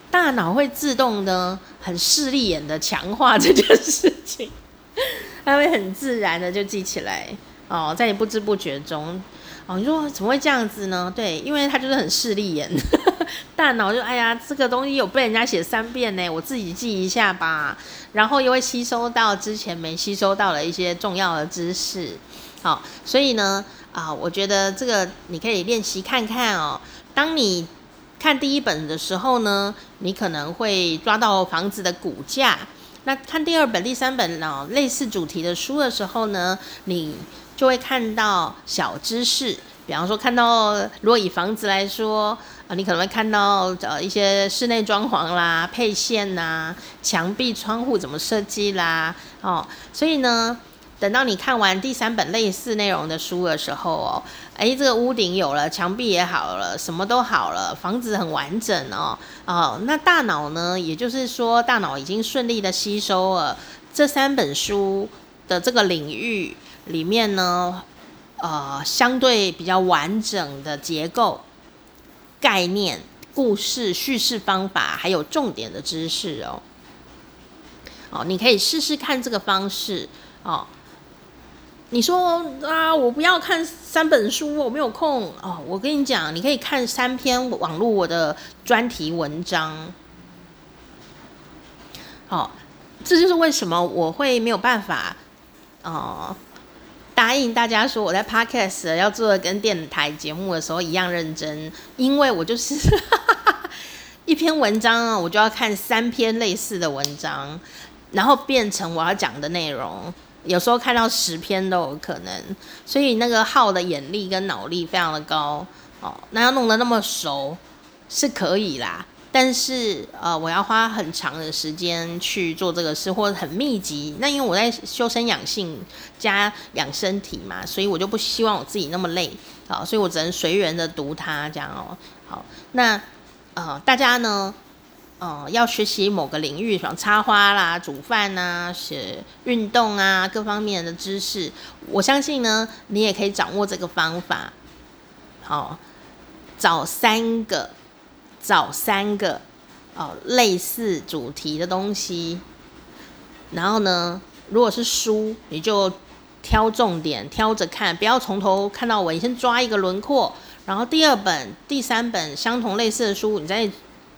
[0.09, 4.49] 大脑会自动的很势利眼的强化这件事情，
[5.43, 7.27] 它会很自然的就记起来
[7.67, 9.21] 哦，在你不知不觉中。
[9.67, 11.11] 哦，你说怎么会这样子呢？
[11.13, 12.69] 对，因为他就是很势利眼，
[13.55, 17.77] 大脑就哎呀，这个东西有被人家写三遍呢，我自己记一下吧。
[18.13, 22.17] 然后又会吸收到之前没吸收到的一些重要的知识。
[22.61, 26.79] 好，所以呢，啊，我觉得这个你可以练习看看哦。
[27.13, 27.67] 当你
[28.19, 32.59] 看第一本的时候呢，你可能会抓到房子的骨架。
[33.03, 37.15] 那看第二本、第三本呢，类似主题的书的时候呢，你。
[37.57, 39.55] 就会看到小知识，
[39.87, 50.57] 比方说看到，如果以房子来说，啊，你可能会看到呃一些室内装潢啦、配线呐、墙壁、窗户怎么设计啦，哦，所以呢，
[50.99, 54.23] 等到你看完第三本类似内容的书的时候哦，
[54.57, 63.57] 诶，这个屋顶有了，墙壁也好了，什么都好了，房子很完整哦，哦，那大脑呢，也就是说，大脑已经顺利的吸收了
[63.93, 65.07] 这三本书
[65.47, 66.57] 的这个领域。
[66.87, 67.81] 里面呢，
[68.37, 71.41] 呃，相对比较完整的结构、
[72.45, 73.01] 概念、
[73.33, 76.61] 故事、叙事方法，还有重点的知识哦。
[78.11, 80.07] 哦，你可以试试看这个方式
[80.43, 80.67] 哦。
[81.89, 85.59] 你说啊，我不要看三本书，我没有空哦。
[85.65, 89.75] 我跟你讲，你可以看三篇网络我的专题文章。
[92.27, 92.51] 好，哦，
[93.03, 95.15] 这就是为什么我会没有办法，
[95.81, 96.35] 呃，
[97.15, 102.75] 答应大家说我在 Podcast 要做的跟电台节目的时候一样认真，因为我就是
[104.25, 107.57] 一篇文章啊，我就要看三篇类似的文章，
[108.11, 110.13] 然后变成我要讲的内容，
[110.43, 112.43] 有时候看到十篇都有可能，
[112.85, 115.65] 所以那个号的眼力跟脑力非常的高
[116.01, 117.55] 哦，那要弄得那么熟
[118.09, 119.05] 是可以啦。
[119.37, 124.15] 但是，呃，我要花很长的时间去做这个事，或者很密集。
[124.19, 125.77] 那因为我在修身养性
[126.17, 129.29] 加养身体嘛，所以我就不希望我自己那么累
[129.67, 131.97] 啊，所以我只能随缘的读它这样哦。
[132.29, 133.01] 好，那
[133.55, 134.53] 呃，大家呢，
[135.19, 141.51] 呃，要学习某个领域，像插花啦、煮饭呐、写运动啊，各方面的知识，
[141.89, 144.53] 我相信呢，你也可以掌握这个方法。
[145.43, 145.77] 好，
[146.57, 147.69] 找三个。
[148.45, 149.41] 找三个
[149.95, 152.39] 哦类似主题的东西，
[153.51, 155.91] 然后呢，如果是书，你就
[156.43, 160.31] 挑重点，挑着看，不要从头看到尾，你先抓一个轮廓。
[160.67, 163.69] 然后第二本、第三本相同类似的书，你再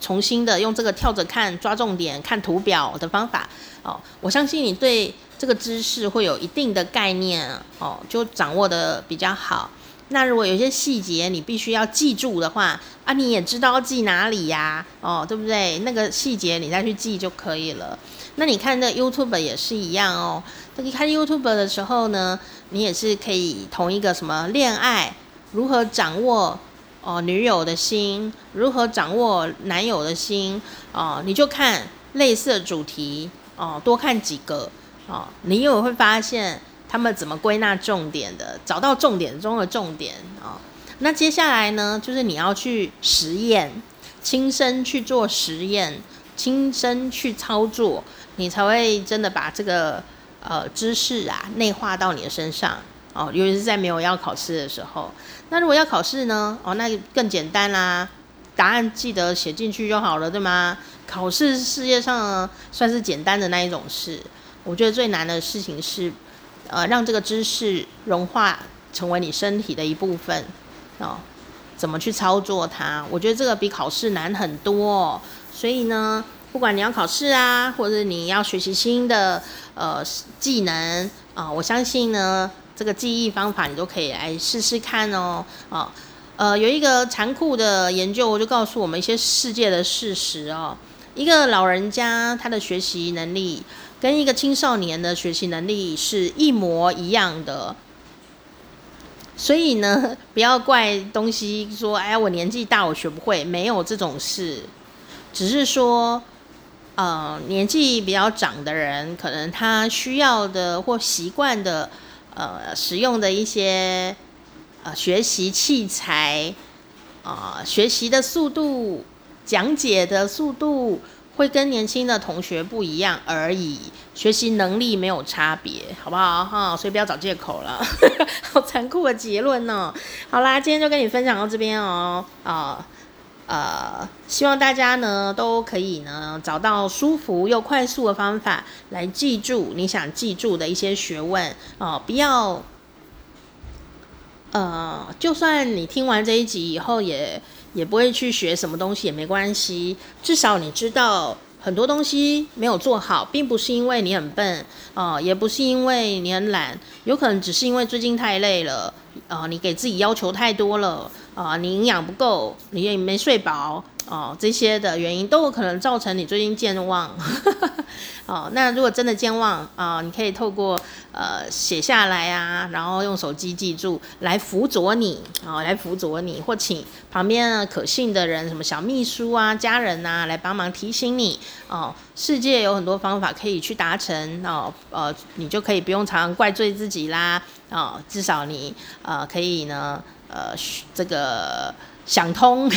[0.02, 3.48] 重新的用这个跳着看、抓重点、看图表的方法
[3.84, 4.00] 哦。
[4.20, 7.50] 我相信你对这个知识会有一定的概念
[7.80, 9.70] 哦，就掌握的比较好。
[10.10, 14.86] 那如果有些细节你必须要记住的话，啊，你也知道记哪里呀？
[15.02, 15.80] 哦，对不对？
[15.80, 18.00] 那个细节你再去记就可以了。
[18.36, 20.42] 那你看那 YouTube 也是一样哦。
[20.78, 22.40] 那你看 YouTube 的时候呢，
[22.70, 25.14] 你也是可以同一个什么恋爱，
[25.52, 26.58] 如何掌握
[27.02, 30.62] 哦女友的心，如何掌握男友的心
[30.94, 34.72] 哦，你就看类似的主题哦，多看几个
[35.08, 36.62] 哦，你又会发现。
[36.90, 38.60] 他们怎么归纳重点的？
[38.66, 40.62] 找到重点中的重点啊、哦！
[41.00, 43.72] 那接下来呢，就是你要去实验，
[44.24, 46.00] 亲身去做实验，
[46.38, 48.04] 亲身去操作，
[48.38, 50.02] 你才会真的把这个
[50.42, 52.78] 呃知识啊内化到你的身上
[53.14, 53.30] 哦。
[53.34, 55.12] 尤其是在没有要考试的时候，
[55.50, 56.58] 那如果要考试呢？
[56.64, 58.08] 哦，那更简单啦，
[58.56, 60.78] 答案记得写进去就好了，对吗？
[61.06, 64.20] 考试世界上算是简单的那一种事，
[64.64, 66.12] 我觉得最难的事情是。
[66.70, 68.60] 呃，让这个知识融化
[68.94, 70.46] 成为你身体的一部分
[71.00, 71.18] 哦。
[71.76, 73.06] 怎么去操作它？
[73.12, 75.22] 我觉得这个比考试难很多。
[75.54, 79.42] 所以呢，不管你要考试啊，或者你要学习新的
[79.76, 80.04] 呃
[80.40, 85.46] 技能啊，我相信呢，这个记忆方法你都可以来试试看哦。
[85.70, 85.88] 哦，
[86.36, 90.76] 呃，有一个残酷的研究，我就告诉我们一些世界的事实哦。
[91.14, 93.64] 一个老人家他的学习能力。
[94.08, 97.76] 跟一个青少年的学习能力是一模一样的，
[99.36, 104.62] 所以呢，不要怪东西说，哎，我年纪大，我学不会，没有这种事，
[105.34, 106.24] 只是说，
[106.96, 111.90] 呃，年纪比较长的人，可能他需要的或习惯的，
[112.34, 114.16] 呃，使用的一些，
[114.84, 116.54] 呃，学习器材，
[117.24, 119.04] 啊、学习的速度，
[119.46, 121.02] 讲解的速度。
[121.38, 123.80] 会跟年轻的同学不一样而已，
[124.16, 126.76] 学习能力没有差别，好不好哈？
[126.76, 127.80] 所以不要找借口了，
[128.52, 130.00] 好残酷的结论呢、哦。
[130.32, 132.26] 好啦，今天就跟你分享到这边哦。
[132.44, 132.84] 啊
[133.46, 142.02] 呃，呃，希望大家呢都可以呢找到舒服又快速的方法来记住你想记住的一些学问哦。
[142.04, 142.64] 不要，
[144.52, 147.00] 呃，就算你听完这一集以后。
[147.00, 147.40] 也
[147.74, 158.94] 也不会去学什么东西也没关系，至少你知道很多东西没有做好，并不是因为你很笨啊、也不是因为你很懒，有可能只是因为最近太累了
[159.28, 163.84] 啊、你给自己要求太多了啊、你营养不够，你也没睡饱。
[164.10, 167.10] 哦，这些的原因都有可能造成你最近健忘。
[168.26, 170.80] 哦，那如果真的健忘啊、哦，你可以透过
[171.14, 181.40] 呃写下来啊，然后用手机记住来辅佐你啊、哦，来辅佐你，或请旁边可信的人，什么小秘书啊、家人、啊，来帮忙提醒你
[181.70, 181.94] 哦。
[182.16, 187.42] 世界有很多方法可以去达成哦，呃，你就可以不用常常怪罪自己啦。
[187.70, 190.54] 哦，至少你呃可以呢，呃，
[190.94, 191.74] 这个。
[192.08, 192.68] 想通，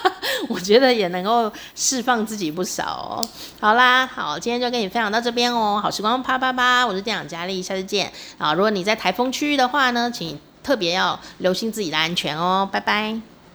[0.50, 3.28] 我觉得也能够释放自己不少哦。
[3.60, 5.80] 好啦，好，今天就跟你分享到这边哦。
[5.82, 8.52] 好时光啪啪啪，我是店长佳丽，下次见啊！
[8.52, 12.68] 如果你在台风区域的话呢，请特别要留心自己的安全哦。
[12.70, 13.18] 拜拜。